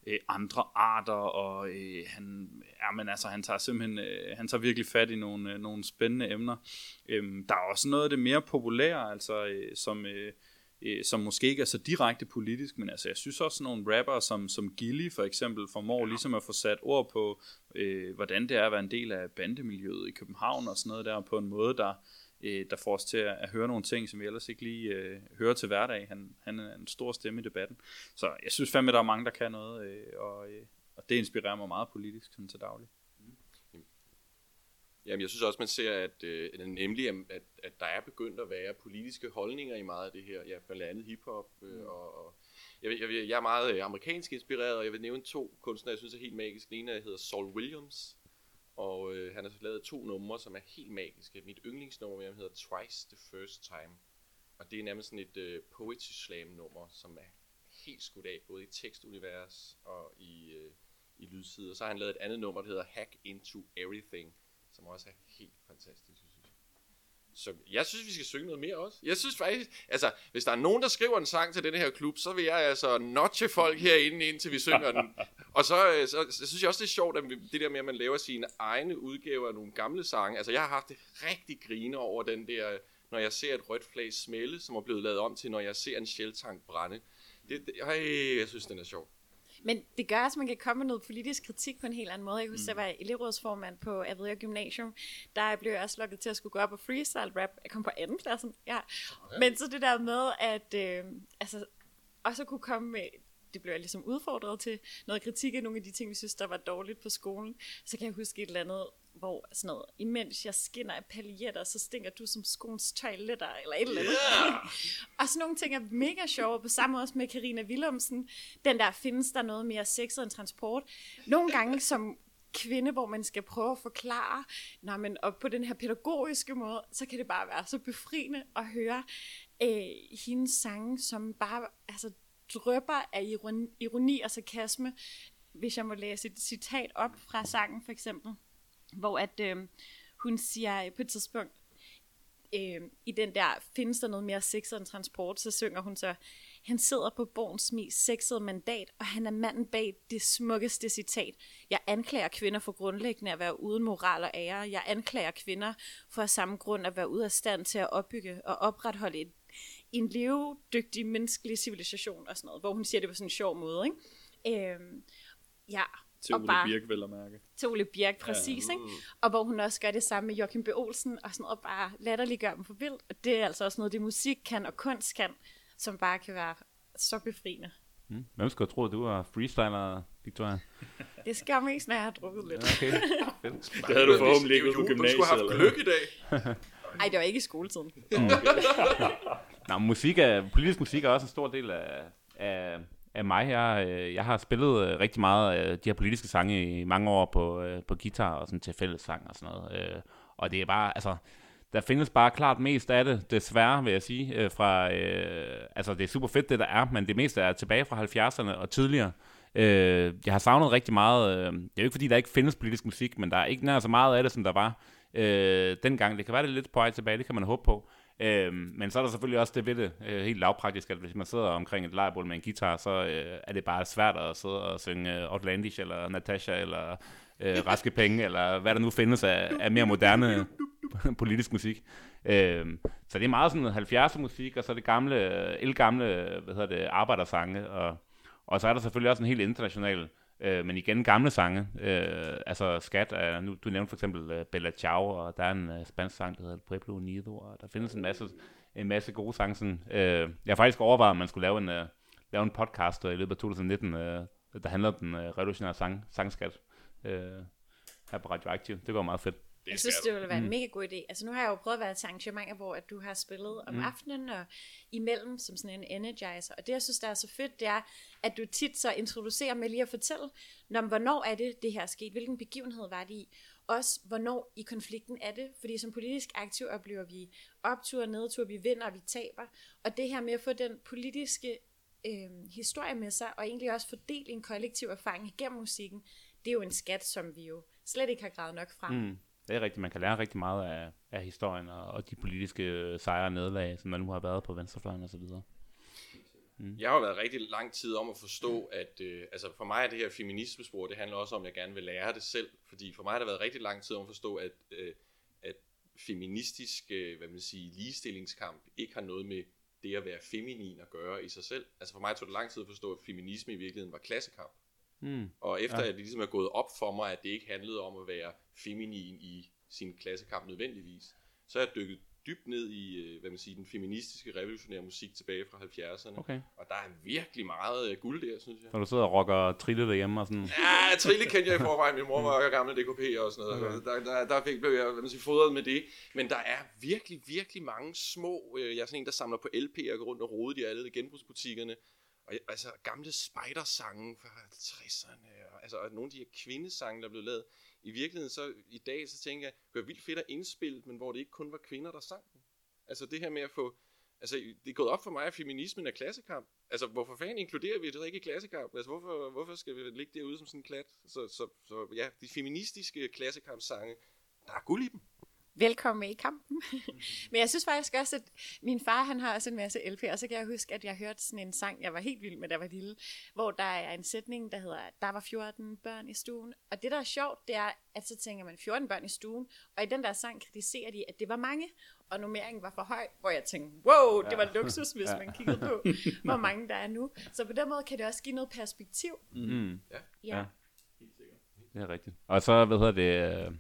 [0.07, 2.49] øh, andre arter, og øh, han,
[2.83, 5.85] ja, men altså, han tager simpelthen øh, han tager virkelig fat i nogle, øh, nogle
[5.85, 6.57] spændende emner.
[7.09, 10.33] Øhm, der er også noget af det mere populære, altså, øh, som, øh,
[10.83, 13.99] øh, som måske ikke er så direkte politisk, men altså, jeg synes også sådan nogle
[13.99, 17.41] rapper som, som Gilly for eksempel formår ligesom at få sat ord på,
[17.75, 21.05] øh, hvordan det er at være en del af bandemiljøet i København og sådan noget
[21.05, 21.95] der, på en måde, der,
[22.41, 24.95] øh, der får os til at, at høre nogle ting, som vi ellers ikke lige
[24.95, 26.09] øh, hører til hverdag.
[26.09, 27.77] Han, han er en stor stemme i debatten.
[28.15, 30.63] Så jeg synes fandme, der er mange, der kan noget, øh, og, øh,
[30.97, 32.89] og det inspirerer mig meget politisk sådan til daglig.
[35.07, 38.51] Jamen, jeg synes også, man ser, at øh, nemlig, at, at der er begyndt at
[38.51, 40.43] være politiske holdninger i meget af det her.
[40.43, 41.51] Ja, blandt andet hiphop.
[41.63, 41.85] Øh, mm.
[41.85, 42.35] og, og
[42.83, 45.99] jeg, jeg, jeg er meget øh, amerikansk inspireret, og jeg vil nævne to kunstnere, jeg
[45.99, 46.71] synes er helt magiske.
[46.71, 48.17] Den ene hedder Saul Williams,
[48.77, 51.43] og øh, han har lavet to numre, som er helt magiske.
[51.47, 53.97] Mit yndlingsnummer med ham hedder Twice the First Time.
[54.59, 57.31] Og det er nærmest sådan et øh, poetry slam nummer, som er
[57.85, 60.73] helt skudt af, både i tekstunivers og i, øh,
[61.19, 61.75] i lydsider.
[61.75, 64.35] Så har han lavet et andet nummer, der hedder Hack Into Everything,
[64.81, 66.51] som også er helt fantastisk, synes jeg.
[67.35, 68.99] Så jeg synes, vi skal synge noget mere også.
[69.03, 71.91] Jeg synes faktisk, altså, hvis der er nogen, der skriver en sang til den her
[71.91, 75.15] klub, så vil jeg altså notche folk herinde, indtil vi synger den.
[75.55, 77.79] Og så, øh, så, så synes jeg også, det er sjovt, at det der med,
[77.79, 80.37] at man laver sine egne udgaver af nogle gamle sange.
[80.39, 82.79] Altså, jeg har haft det rigtig grine over den der,
[83.11, 85.77] når jeg ser et rødt flag smelle, som er blevet lavet om til, når jeg
[85.77, 87.01] ser en sjeltank brænde.
[87.49, 89.09] Det, det, ej, jeg synes, den er sjov.
[89.63, 92.11] Men det gør også, at man kan komme med noget politisk kritik på en helt
[92.11, 92.37] anden måde.
[92.37, 92.79] Jeg kan huske, mm.
[92.79, 94.95] jeg var elevrådsformand på Avedøre Gymnasium.
[95.37, 97.51] Der blev jeg også lukket til at skulle gå op og freestyle rap.
[97.65, 98.79] Jeg kom på anden pladsen, ja.
[99.39, 101.65] Men så det der med, at øh, altså,
[102.23, 103.09] også at kunne komme med,
[103.55, 106.35] det blev jeg ligesom udfordret til, noget kritik af nogle af de ting, vi synes,
[106.35, 107.55] der var dårligt på skolen.
[107.85, 111.65] Så kan jeg huske et eller andet hvor sådan noget, imens jeg skinner af paljetter,
[111.65, 114.15] så stinker du som skoens toiletter, eller et eller andet.
[114.33, 114.55] Yeah.
[115.19, 118.29] og sådan nogle ting er mega sjove, på samme måde også med Karina Willumsen.
[118.65, 120.83] Den der, findes der noget mere sexet end transport?
[121.27, 122.19] Nogle gange som
[122.55, 124.45] kvinde, hvor man skal prøve at forklare,
[124.83, 128.45] når man, og på den her pædagogiske måde, så kan det bare være så befriende
[128.57, 129.05] at høre
[129.63, 132.13] øh, hendes sange, som bare altså,
[132.55, 134.93] drøber af ironi, ironi og sarkasme.
[135.53, 138.35] Hvis jeg må læse et citat op fra sangen for eksempel,
[138.93, 139.57] hvor at øh,
[140.17, 141.53] hun siger på et tidspunkt,
[142.55, 146.15] øh, i den der, findes der noget mere sexet end transport, så synger hun så,
[146.63, 151.35] han sidder på Borns mest sexede mandat, og han er manden bag det smukkeste citat.
[151.71, 154.71] Jeg anklager kvinder for grundlæggende at være uden moral og ære.
[154.71, 155.75] Jeg anklager kvinder
[156.09, 159.33] for af samme grund at være ude af stand til at opbygge og opretholde et,
[159.93, 163.57] en levedygtig menneskelig civilisation og sådan noget, hvor hun siger det på sådan en sjov
[163.57, 163.87] måde.
[163.87, 164.71] Ikke?
[164.73, 164.81] Øh,
[165.69, 165.83] ja,
[166.21, 167.41] til Ole bare- Birk, vel at mærke.
[167.57, 168.73] til Ole Birk, præcis, ja.
[168.73, 168.85] ikke?
[169.21, 170.69] Og hvor hun også gør det samme med Joachim B.
[170.75, 173.03] Olsen, og sådan noget, og bare latterliggør dem for vildt.
[173.11, 175.31] Og det er altså også noget, det musik kan og kunst kan,
[175.79, 176.55] som bare kan være
[176.97, 177.71] så befriende.
[178.09, 178.25] Mm.
[178.35, 180.59] Hvem skulle have troet, du var freestyler, Victoria?
[181.27, 182.65] Det skal mest, når jeg har drukket lidt.
[182.77, 182.93] Okay.
[183.87, 184.99] Det havde du forhåbentlig ikke på jo jul.
[184.99, 185.81] Du skulle have haft gymnasiet.
[185.81, 186.57] i dag.
[187.01, 187.91] Ej, det var ikke i skoletiden.
[189.69, 192.03] Nå, men musik er, politisk musik er også en stor del af,
[192.37, 192.79] af,
[193.15, 193.49] af mig.
[193.49, 197.11] Jeg, øh, jeg har spillet øh, rigtig meget af de her politiske sange i mange
[197.11, 200.03] år på, på guitar og sådan til fællessang og sådan noget.
[200.37, 201.17] Og det er bare, altså,
[201.73, 206.05] der findes bare klart mest af det, desværre vil jeg sige, fra, øh, altså det
[206.05, 209.13] er super fedt det der er, men det meste er tilbage fra 70'erne og tidligere.
[209.55, 212.57] Øh, jeg har savnet rigtig meget, øh, det er jo ikke fordi, der ikke findes
[212.57, 214.83] politisk musik, men der er ikke nær så meget af det, som der var
[215.15, 216.19] øh, dengang.
[216.19, 217.89] Det kan være det er lidt på vej tilbage, det kan man håbe på.
[218.21, 221.15] Øh, men så er der selvfølgelig også det ved det, øh, helt lavpraktisk, at hvis
[221.15, 224.37] man sidder omkring et lejrbål med en guitar, så øh, er det bare svært at
[224.37, 226.97] sidde og synge øh, Outlandish, eller Natasha, eller
[227.41, 230.47] øh, Raske Penge, eller hvad der nu findes af, af mere moderne
[231.19, 231.83] politisk musik.
[232.25, 232.67] Øh,
[233.09, 236.55] så det er meget sådan 70'er musik, og så er det gamle, øh, elgamle, hvad
[236.55, 237.97] hedder det, arbejdersange, og,
[238.47, 240.09] og så er der selvfølgelig også en helt international,
[240.41, 244.45] øh, men igen gamle sange, øh, altså skat, er, nu, du nævnte for eksempel øh,
[244.45, 247.67] Bella Ciao, og der er en øh, spansk sang, der hedder Pueblo Unido, og der
[247.67, 248.25] findes en masse,
[248.75, 249.55] en masse gode sange.
[249.55, 251.87] Sådan, øh, jeg har faktisk overvejet, om man skulle lave en, øh,
[252.33, 254.27] lave en podcast øh, i løbet af 2019, øh,
[254.63, 256.59] der handler om den øh, revolutionære sang, sangskat
[257.05, 257.43] øh,
[258.11, 258.79] her på Radioaktiv.
[258.87, 259.50] Det går meget fedt.
[259.65, 261.05] Det Jeg synes, det ville være en mega god idé.
[261.09, 263.61] Altså nu har jeg jo prøvet at være til arrangementer, hvor at du har spillet
[263.67, 264.45] om aftenen og
[264.93, 266.55] imellem som sådan en energizer.
[266.59, 267.81] Og det, jeg synes, der er så fedt, det er,
[268.23, 270.31] at du tit så introducerer med lige at fortælle,
[270.69, 272.13] når, hvornår er det, det her er sket?
[272.13, 273.29] Hvilken begivenhed var det i?
[273.67, 275.51] Også, hvornår i konflikten er det?
[275.61, 277.31] Fordi som politisk aktiv oplever vi
[277.63, 279.47] optur og nedtur, vi vinder og vi taber.
[279.85, 281.59] Og det her med at få den politiske
[282.07, 286.03] øh, historie med sig, og egentlig også fordele en kollektiv erfaring igennem musikken,
[286.45, 288.95] det er jo en skat, som vi jo slet ikke har gravet nok frem.
[288.95, 289.19] Mm.
[289.51, 289.81] Det er rigtigt.
[289.81, 293.33] Man kan lære rigtig meget af, af historien og, og de politiske øh, sejre og
[293.33, 295.43] nederlag, som der nu har været på venstrefløjen og så videre.
[296.79, 299.85] Jeg har jo været rigtig lang tid om at forstå, at øh, altså for mig
[299.85, 302.51] er det her feminismespor, det handler også om, at jeg gerne vil lære det selv.
[302.67, 304.95] Fordi for mig har det været rigtig lang tid om at forstå, at, øh,
[305.43, 305.55] at
[306.07, 309.43] feministisk øh, hvad man siger, ligestillingskamp ikke har noget med
[309.83, 311.65] det at være feminin at gøre i sig selv.
[311.81, 314.53] Altså for mig tog det lang tid at forstå, at feminisme i virkeligheden var klassekamp.
[315.01, 315.31] Mm.
[315.41, 315.89] Og efter ja.
[315.89, 318.33] at det ligesom er gået op for mig, at det ikke handlede om at være
[318.65, 321.15] feminin i sin klassekamp nødvendigvis,
[321.47, 325.15] så er jeg dykket dybt ned i, øh, hvad man siger, den feministiske revolutionære musik
[325.15, 326.19] tilbage fra 70'erne.
[326.19, 326.41] Okay.
[326.57, 328.71] Og der er virkelig meget øh, guld der, synes jeg.
[328.73, 330.45] Når du sidder og rocker trille derhjemme og sådan.
[330.45, 331.95] Ja, Trille kendte jeg i forvejen.
[331.95, 333.85] Min mor var gammel DKP og sådan noget.
[333.85, 335.85] Der, der, der fik, blev jeg hvad man siger, fodret med det.
[336.15, 338.59] Men der er virkelig, virkelig mange små...
[338.59, 340.65] Øh, jeg er sådan en, der samler på LP'er og går rundt og rode i
[340.65, 341.77] alle genbrugsbutikkerne.
[342.27, 345.55] Og altså gamle spidersange fra 60'erne.
[345.55, 347.45] Og, altså og nogle af de her kvindesange, der blev lavet.
[347.83, 350.97] I virkeligheden så i dag, så tænker jeg, det var vildt fedt at indspille, men
[350.97, 352.41] hvor det ikke kun var kvinder, der sang den.
[352.89, 353.77] Altså det her med at få...
[354.21, 356.49] Altså, det er gået op for mig, at feminismen er klassekamp.
[356.71, 358.75] Altså, hvorfor fanden inkluderer vi det ikke i klassekamp?
[358.75, 360.87] Altså, hvorfor, hvorfor skal vi ligge derude som sådan en klat?
[361.07, 363.97] Så, så, så ja, de feministiske klassekampsange,
[364.47, 365.01] der er guld i dem
[365.61, 366.63] velkommen med i kampen.
[367.31, 368.23] Men jeg synes faktisk også, at
[368.63, 370.97] min far, han har også en masse LP, og så kan jeg huske, at jeg
[370.97, 372.97] hørte sådan en sang, jeg var helt vild med, da jeg var lille,
[373.35, 376.55] hvor der er en sætning, der hedder, der var 14 børn i stuen.
[376.71, 379.47] Og det, der er sjovt, det er, at så tænker man 14 børn i stuen,
[379.77, 381.69] og i den der sang kritiserer de, at det var mange,
[382.11, 385.59] og nummeringen var for høj, hvor jeg tænkte, wow, det var luksus, hvis man kiggede
[385.59, 385.83] på,
[386.29, 387.11] hvor mange der er nu.
[387.33, 389.19] Så på den måde kan det også give noget perspektiv.
[389.33, 389.81] Mm.
[389.91, 389.99] Ja.
[390.25, 390.45] Ja.
[391.73, 392.17] Det er rigtigt.
[392.27, 393.55] Og så, hvad hedder det, øh,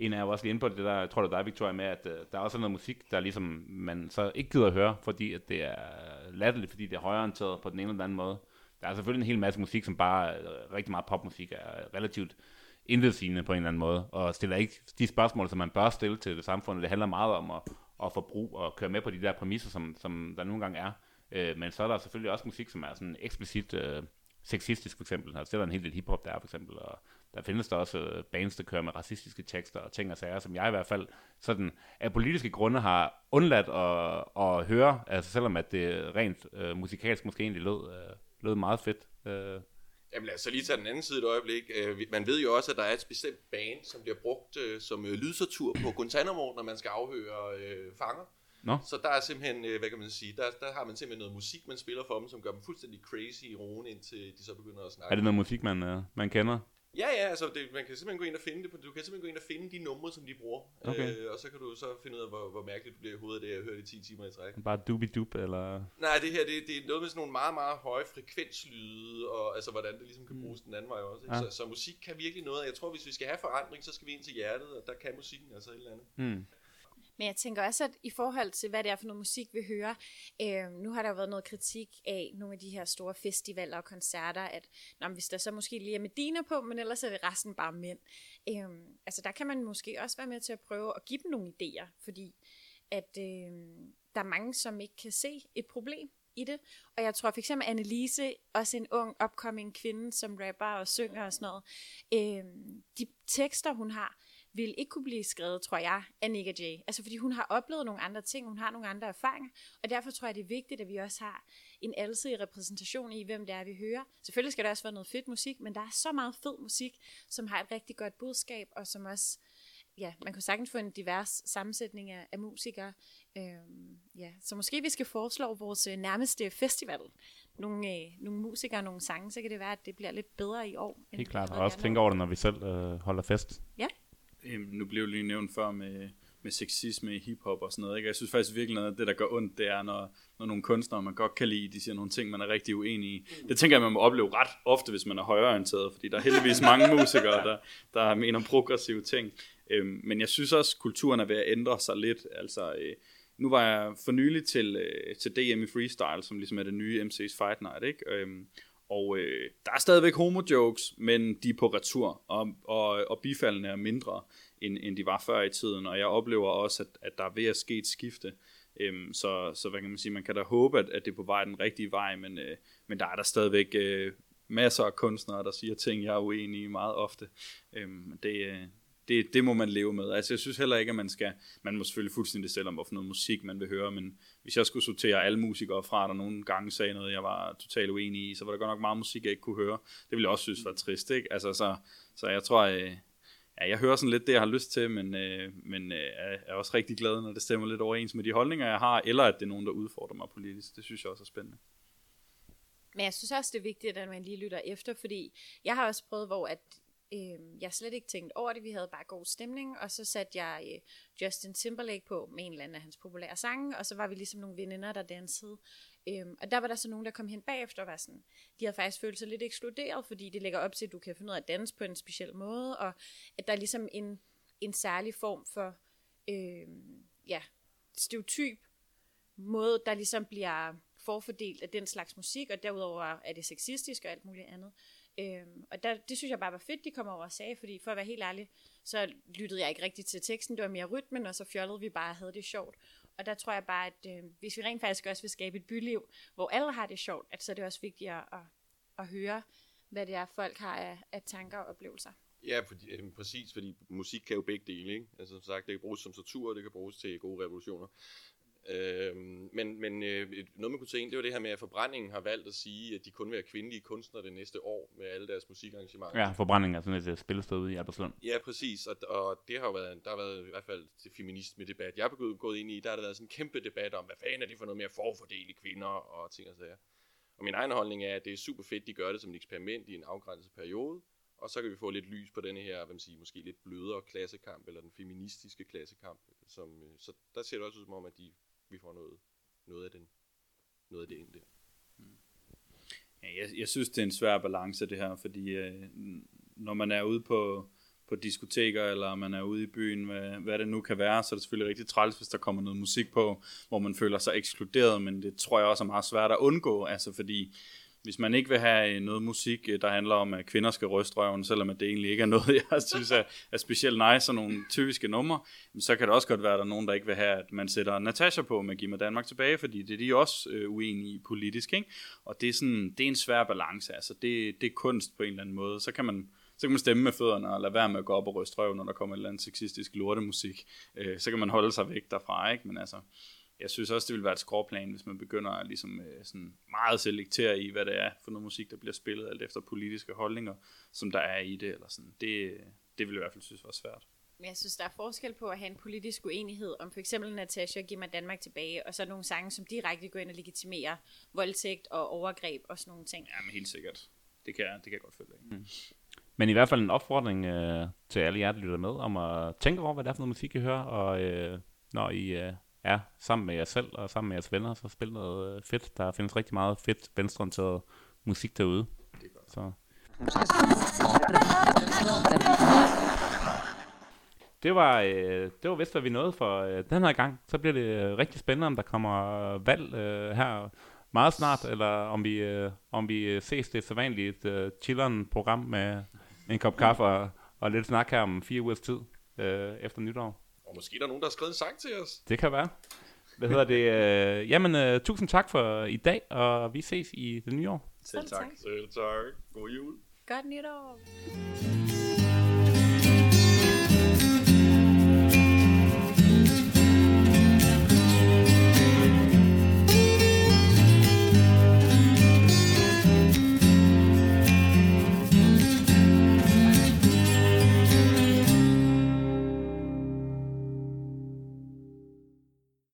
[0.00, 1.72] en er jo også lige inde på det der, jeg tror det er dig, Victoria,
[1.72, 4.72] med, at øh, der er også noget musik, der ligesom man så ikke gider at
[4.72, 5.76] høre, fordi at det er
[6.32, 8.38] latterligt, fordi det er højorienteret på den ene eller den anden måde.
[8.80, 12.36] Der er selvfølgelig en hel masse musik, som bare, øh, rigtig meget popmusik, er relativt
[12.86, 16.16] indledsigende på en eller anden måde, og stiller ikke de spørgsmål, som man bør stille
[16.16, 16.80] til det samfund.
[16.80, 17.62] Det handler meget om at,
[18.04, 20.92] at forbruge og køre med på de der præmisser, som, som der nogle gange er.
[21.32, 24.02] Øh, men så er der selvfølgelig også musik, som er sådan eksplicit øh,
[24.42, 25.36] sexistisk for eksempel.
[25.36, 26.98] Altså, det er der en hel del hiphop, der er for eksempel, og
[27.34, 30.38] der findes der også øh, bands, der kører med racistiske tekster og ting og sager,
[30.38, 31.06] som jeg i hvert fald
[31.40, 31.70] sådan
[32.00, 37.24] af politiske grunde har undladt at, at høre, altså selvom at det rent øh, musikalsk
[37.24, 39.08] måske egentlig lød, øh, lød meget fedt.
[39.26, 39.60] Øh.
[40.14, 41.62] Jamen lad os så lige tage den anden side et øjeblik.
[41.74, 44.80] Øh, man ved jo også, at der er et bestemt band, som bliver brugt øh,
[44.80, 48.24] som øh, lydsatur på Guantanamo, når man skal afhøre øh, fanger.
[48.62, 48.78] Nå.
[48.90, 51.68] Så der er simpelthen, hvad kan man sige, der, der har man simpelthen noget musik,
[51.68, 54.86] man spiller for dem, som gør dem fuldstændig crazy i roen, indtil de så begynder
[54.86, 55.12] at snakke.
[55.12, 56.58] Er det noget musik, man, man kender?
[56.96, 58.84] Ja, ja, altså det, man kan simpelthen gå ind og finde det.
[58.84, 60.62] Du kan simpelthen gå ind og finde de numre, som de bruger.
[60.80, 61.16] Okay.
[61.16, 63.18] Øh, og så kan du så finde ud af, hvor, hvor mærkeligt det bliver i
[63.18, 64.54] hovedet, det jeg hørt i 10 timer i træk.
[64.64, 65.84] Bare dubi-dub, eller...
[65.98, 69.54] Nej, det her, det, det er noget med sådan nogle meget, meget høje frekvenslyde, og
[69.56, 71.22] altså hvordan det ligesom kan bruges den anden vej også.
[71.24, 71.34] Ikke?
[71.34, 71.40] Ja.
[71.42, 72.66] Så, så musik kan virkelig noget.
[72.66, 74.94] Jeg tror, hvis vi skal have forandring, så skal vi ind til hjertet, og der
[74.94, 76.06] kan musikken altså et eller andet.
[76.16, 76.46] Hmm.
[77.20, 79.60] Men jeg tænker også, at i forhold til, hvad det er for noget musik, vi
[79.68, 79.94] hører,
[80.42, 83.76] øh, nu har der jo været noget kritik af nogle af de her store festivaler
[83.76, 84.68] og koncerter, at
[85.00, 87.72] nå, hvis der så måske lige er Medina på, men ellers er det resten bare
[87.72, 87.98] mænd.
[88.48, 88.68] Øh,
[89.06, 91.52] altså der kan man måske også være med til at prøve at give dem nogle
[91.62, 92.34] idéer, fordi
[92.90, 93.52] at øh,
[94.14, 96.60] der er mange, som ikke kan se et problem i det.
[96.96, 101.24] Og jeg tror for eksempel Annelise, også en ung, upcoming kvinde, som rapper og synger
[101.24, 101.64] og sådan noget,
[102.14, 102.44] øh,
[102.98, 104.18] de tekster, hun har,
[104.52, 106.62] vil ikke kunne blive skrevet, tror jeg, af Nika J.
[106.86, 109.50] Altså fordi hun har oplevet nogle andre ting, hun har nogle andre erfaringer,
[109.82, 111.44] og derfor tror jeg, det er vigtigt, at vi også har
[111.80, 114.04] en alsidig repræsentation i, hvem det er, vi hører.
[114.22, 116.98] Selvfølgelig skal der også være noget fedt musik, men der er så meget fed musik,
[117.28, 119.38] som har et rigtig godt budskab, og som også,
[119.98, 122.92] ja, man kan sagtens få en divers sammensætning af, af musikere.
[123.38, 124.30] Øhm, ja.
[124.42, 127.00] Så måske vi skal foreslå vores øh, nærmeste festival,
[127.58, 130.68] nogle, øh, nogle musikere, nogle sange, så kan det være, at det bliver lidt bedre
[130.68, 130.96] i år.
[131.12, 133.62] end Helt klart, og også tænke over det, når vi selv øh, holder fest.
[133.76, 133.90] Øhm,
[134.72, 136.08] nu blev lige nævnt før med,
[136.42, 137.96] med sexisme i hiphop og sådan noget.
[137.96, 138.06] Ikke?
[138.06, 140.62] Jeg synes faktisk virkelig noget af det, der gør ondt, det er, når, når nogle
[140.62, 143.26] kunstnere, man godt kan lide, de siger nogle ting, man er rigtig uenig i.
[143.48, 146.22] Det tænker jeg, man må opleve ret ofte, hvis man er højreorienteret, fordi der er
[146.22, 147.56] heldigvis mange musikere, der,
[147.94, 149.32] der mener progressive ting.
[149.70, 152.26] Øhm, men jeg synes også, kulturen er ved at ændre sig lidt.
[152.36, 152.94] Altså, øh,
[153.38, 156.74] nu var jeg for nylig til, øh, til DM i Freestyle, som ligesom er det
[156.74, 157.98] nye MC's Fight Night, ikke?
[158.06, 158.46] Øhm,
[158.90, 163.68] og øh, der er stadigvæk homo-jokes, men de er på retur, og, og, og bifaldene
[163.68, 164.22] er mindre,
[164.62, 165.86] end, end de var før i tiden.
[165.86, 168.32] Og jeg oplever også, at, at der er ved at ske et skifte.
[168.80, 171.16] Øhm, så, så hvad kan man sige, man kan da håbe, at, at det er
[171.16, 174.12] på vej den rigtige vej, men, øh, men der er der stadigvæk øh,
[174.48, 177.28] masser af kunstnere, der siger ting, jeg er uenig i meget ofte.
[177.72, 178.62] Øhm, det, øh,
[179.08, 180.12] det, det må man leve med.
[180.12, 181.32] Altså jeg synes heller ikke, at man skal,
[181.62, 184.66] man må selvfølgelig fuldstændig selv om, hvorfor noget musik man vil høre, men hvis jeg
[184.66, 188.34] skulle sortere alle musikere fra, der nogle gange sagde noget, jeg var totalt uenig i,
[188.34, 189.78] så var der godt nok meget musik, jeg ikke kunne høre.
[190.10, 191.32] Det ville jeg også synes var trist, ikke?
[191.32, 191.76] Altså så,
[192.16, 192.96] så jeg tror, øh,
[193.60, 196.38] ja, jeg hører sådan lidt det, jeg har lyst til, men, øh, men øh, er,
[196.46, 199.24] er også rigtig glad, når det stemmer lidt overens med de holdninger, jeg har, eller
[199.24, 200.76] at det er nogen, der udfordrer mig politisk.
[200.76, 201.58] Det synes jeg også er spændende.
[202.94, 205.86] Men jeg synes også, det er vigtigt, at man lige lytter efter, fordi jeg har
[205.86, 206.58] også prøvet, hvor at,
[207.12, 208.62] øh, jeg slet ikke tænkt over det.
[208.62, 210.80] Vi havde bare god stemning, og så satte jeg øh,
[211.20, 214.14] Justin Timberlake på med en eller anden af hans populære sange, og så var vi
[214.14, 215.58] ligesom nogle veninder, der dansede.
[216.08, 218.24] Øhm, og der var der så nogen, der kom hen bagefter og var sådan,
[218.60, 221.16] de havde faktisk følt sig lidt ekskluderet, fordi det lægger op til, at du kan
[221.16, 222.92] finde ud af at danse på en speciel måde, og
[223.38, 224.20] at der er ligesom en,
[224.60, 225.74] en særlig form for
[226.28, 226.68] øh,
[227.26, 227.42] ja,
[227.96, 228.58] stereotyp
[229.36, 234.10] måde, der ligesom bliver forfordelt af den slags musik, og derudover er det sexistisk og
[234.10, 234.72] alt muligt andet.
[235.18, 237.78] Øhm, og der, det synes jeg bare var fedt, de kom over og sagde, fordi
[237.84, 238.50] for at være helt ærlig,
[238.84, 241.88] så lyttede jeg ikke rigtigt til teksten, det var mere rytmen, og så fjollede vi
[241.88, 242.76] bare og havde det sjovt.
[243.18, 245.64] Og der tror jeg bare, at øh, hvis vi rent faktisk også vil skabe et
[245.64, 248.38] byliv, hvor alle har det sjovt, at så er det også vigtigt at, at,
[248.98, 249.42] at høre,
[249.88, 252.10] hvad det er, folk har af, af tanker og oplevelser.
[252.46, 255.06] Ja, fordi, øh, præcis, fordi musik kan jo begge dele, ikke?
[255.18, 257.86] Altså som sagt, det kan bruges som tortur, og det kan bruges til gode revolutioner.
[258.68, 261.50] Øhm, men men øh, et- noget man kunne tage ind, det var det her med,
[261.50, 264.64] at forbrændingen har valgt at sige, at de kun vil have kvindelige kunstnere det næste
[264.64, 266.18] år med alle deres musikarrangementer.
[266.20, 268.12] Ja, forbrænding er sådan et øh, spillested ude i Albertslund.
[268.22, 271.10] Ja, præcis, og, og det har jo været, der har været i hvert fald til
[271.16, 273.94] feminisme-debat, jeg er begyndt gået ind i, der har der været sådan en kæmpe debat
[273.94, 276.76] om, hvad fanden er det for noget med at forfordele kvinder og ting og sager.
[277.36, 279.36] Og min egen holdning er, at det er super fedt, de gør det som et
[279.36, 281.00] eksperiment i en afgrænset periode,
[281.38, 283.62] og så kan vi få lidt lys på denne her, hvad man siger, måske lidt
[283.64, 286.20] blødere klassekamp, eller den feministiske klassekamp.
[286.46, 288.32] Som, øh, så der ser det også ud som om, at de,
[288.70, 289.18] vi får noget,
[289.66, 290.08] noget af den,
[290.90, 291.40] noget af det ind der.
[293.22, 295.88] Ja, jeg, jeg synes, det er en svær balance, det her, fordi øh,
[296.56, 297.70] når man er ude på,
[298.08, 301.34] på diskoteker, eller man er ude i byen, hvad, hvad det nu kan være, så
[301.34, 304.32] er det selvfølgelig rigtig træls, hvis der kommer noget musik på, hvor man føler sig
[304.36, 307.56] ekskluderet, men det tror jeg også er meget svært at undgå, altså fordi
[308.02, 310.88] hvis man ikke vil have øh, noget musik, øh, der handler om, at kvinder skal
[310.88, 313.22] ryste røven, selvom at det egentlig ikke er noget, jeg synes er,
[313.52, 315.40] er specielt nice, sådan nogle typiske numre,
[315.80, 317.52] så kan det også godt være, at der er nogen, der ikke vil have, at
[317.52, 320.70] man sætter Natasha på med Giv mig Danmark tilbage, fordi det er de også øh,
[320.70, 321.90] uenige i politisk, ikke?
[322.24, 325.22] Og det er, sådan, det er en svær balance, altså det, det er kunst på
[325.22, 325.80] en eller anden måde.
[325.80, 326.28] Så kan man
[326.60, 328.58] så kan man stemme med fødderne og lade være med at gå op og ryste
[328.58, 330.66] røven, når der kommer et eller andet sexistisk lortemusik.
[330.96, 332.68] Øh, så kan man holde sig væk derfra, ikke?
[332.68, 332.96] Men altså,
[333.60, 336.54] jeg synes også, det vil være et skråplan, hvis man begynder at ligesom, øh, sådan
[336.70, 340.12] meget selektere i, hvad det er for noget musik, der bliver spillet, alt efter politiske
[340.12, 340.54] holdninger,
[340.92, 341.68] som der er i det.
[341.68, 342.14] Eller sådan.
[342.20, 342.60] Det,
[342.98, 344.06] det vil jeg i hvert fald synes var svært.
[344.38, 347.34] Men jeg synes, der er forskel på at have en politisk uenighed om for eksempel
[347.34, 350.96] Natasha giver mig Danmark tilbage, og så nogle sange, som direkte går ind og legitimerer
[351.32, 353.26] voldtægt og overgreb og sådan nogle ting.
[353.26, 354.08] Ja, men helt sikkert.
[354.46, 355.32] Det kan, det kan jeg godt følge.
[355.40, 355.64] Mm.
[356.36, 359.56] Men i hvert fald en opfordring øh, til alle jer, der lytter med, om at
[359.56, 361.60] tænke over, hvad det er for noget musik, I hører, og øh,
[361.92, 362.52] når I øh,
[362.84, 365.98] er sammen med jer selv og sammen med jeres venner, så spil noget øh, fedt.
[365.98, 367.82] Der findes rigtig meget fedt venstreorienteret
[368.24, 368.86] musik derude.
[369.20, 369.52] Det er godt.
[369.52, 369.72] Så.
[374.62, 377.40] Det var, øh, det var vist, hvad vi nåede for øh, den her gang.
[377.48, 380.68] Så bliver det øh, rigtig spændende, om der kommer øh, valg øh, her
[381.12, 385.58] meget snart, eller om vi, øh, om vi øh, ses det sædvanligt øh, chilleren program
[385.58, 386.02] med
[386.50, 388.98] en kop kaffe og, og lidt snak her om fire ugers tid
[389.38, 390.39] øh, efter nytår.
[390.70, 392.18] Og måske der er nogen, der har skrevet en sang til os.
[392.28, 392.68] Det kan være.
[393.38, 393.74] Hvad hedder det?
[394.40, 397.94] Øh, jamen, øh, tusind tak for i dag, og vi ses i det nye år.
[398.04, 398.46] Selv tak.
[398.56, 399.34] Selv tak.
[399.54, 399.94] God jul.
[400.26, 402.29] Godt nytår.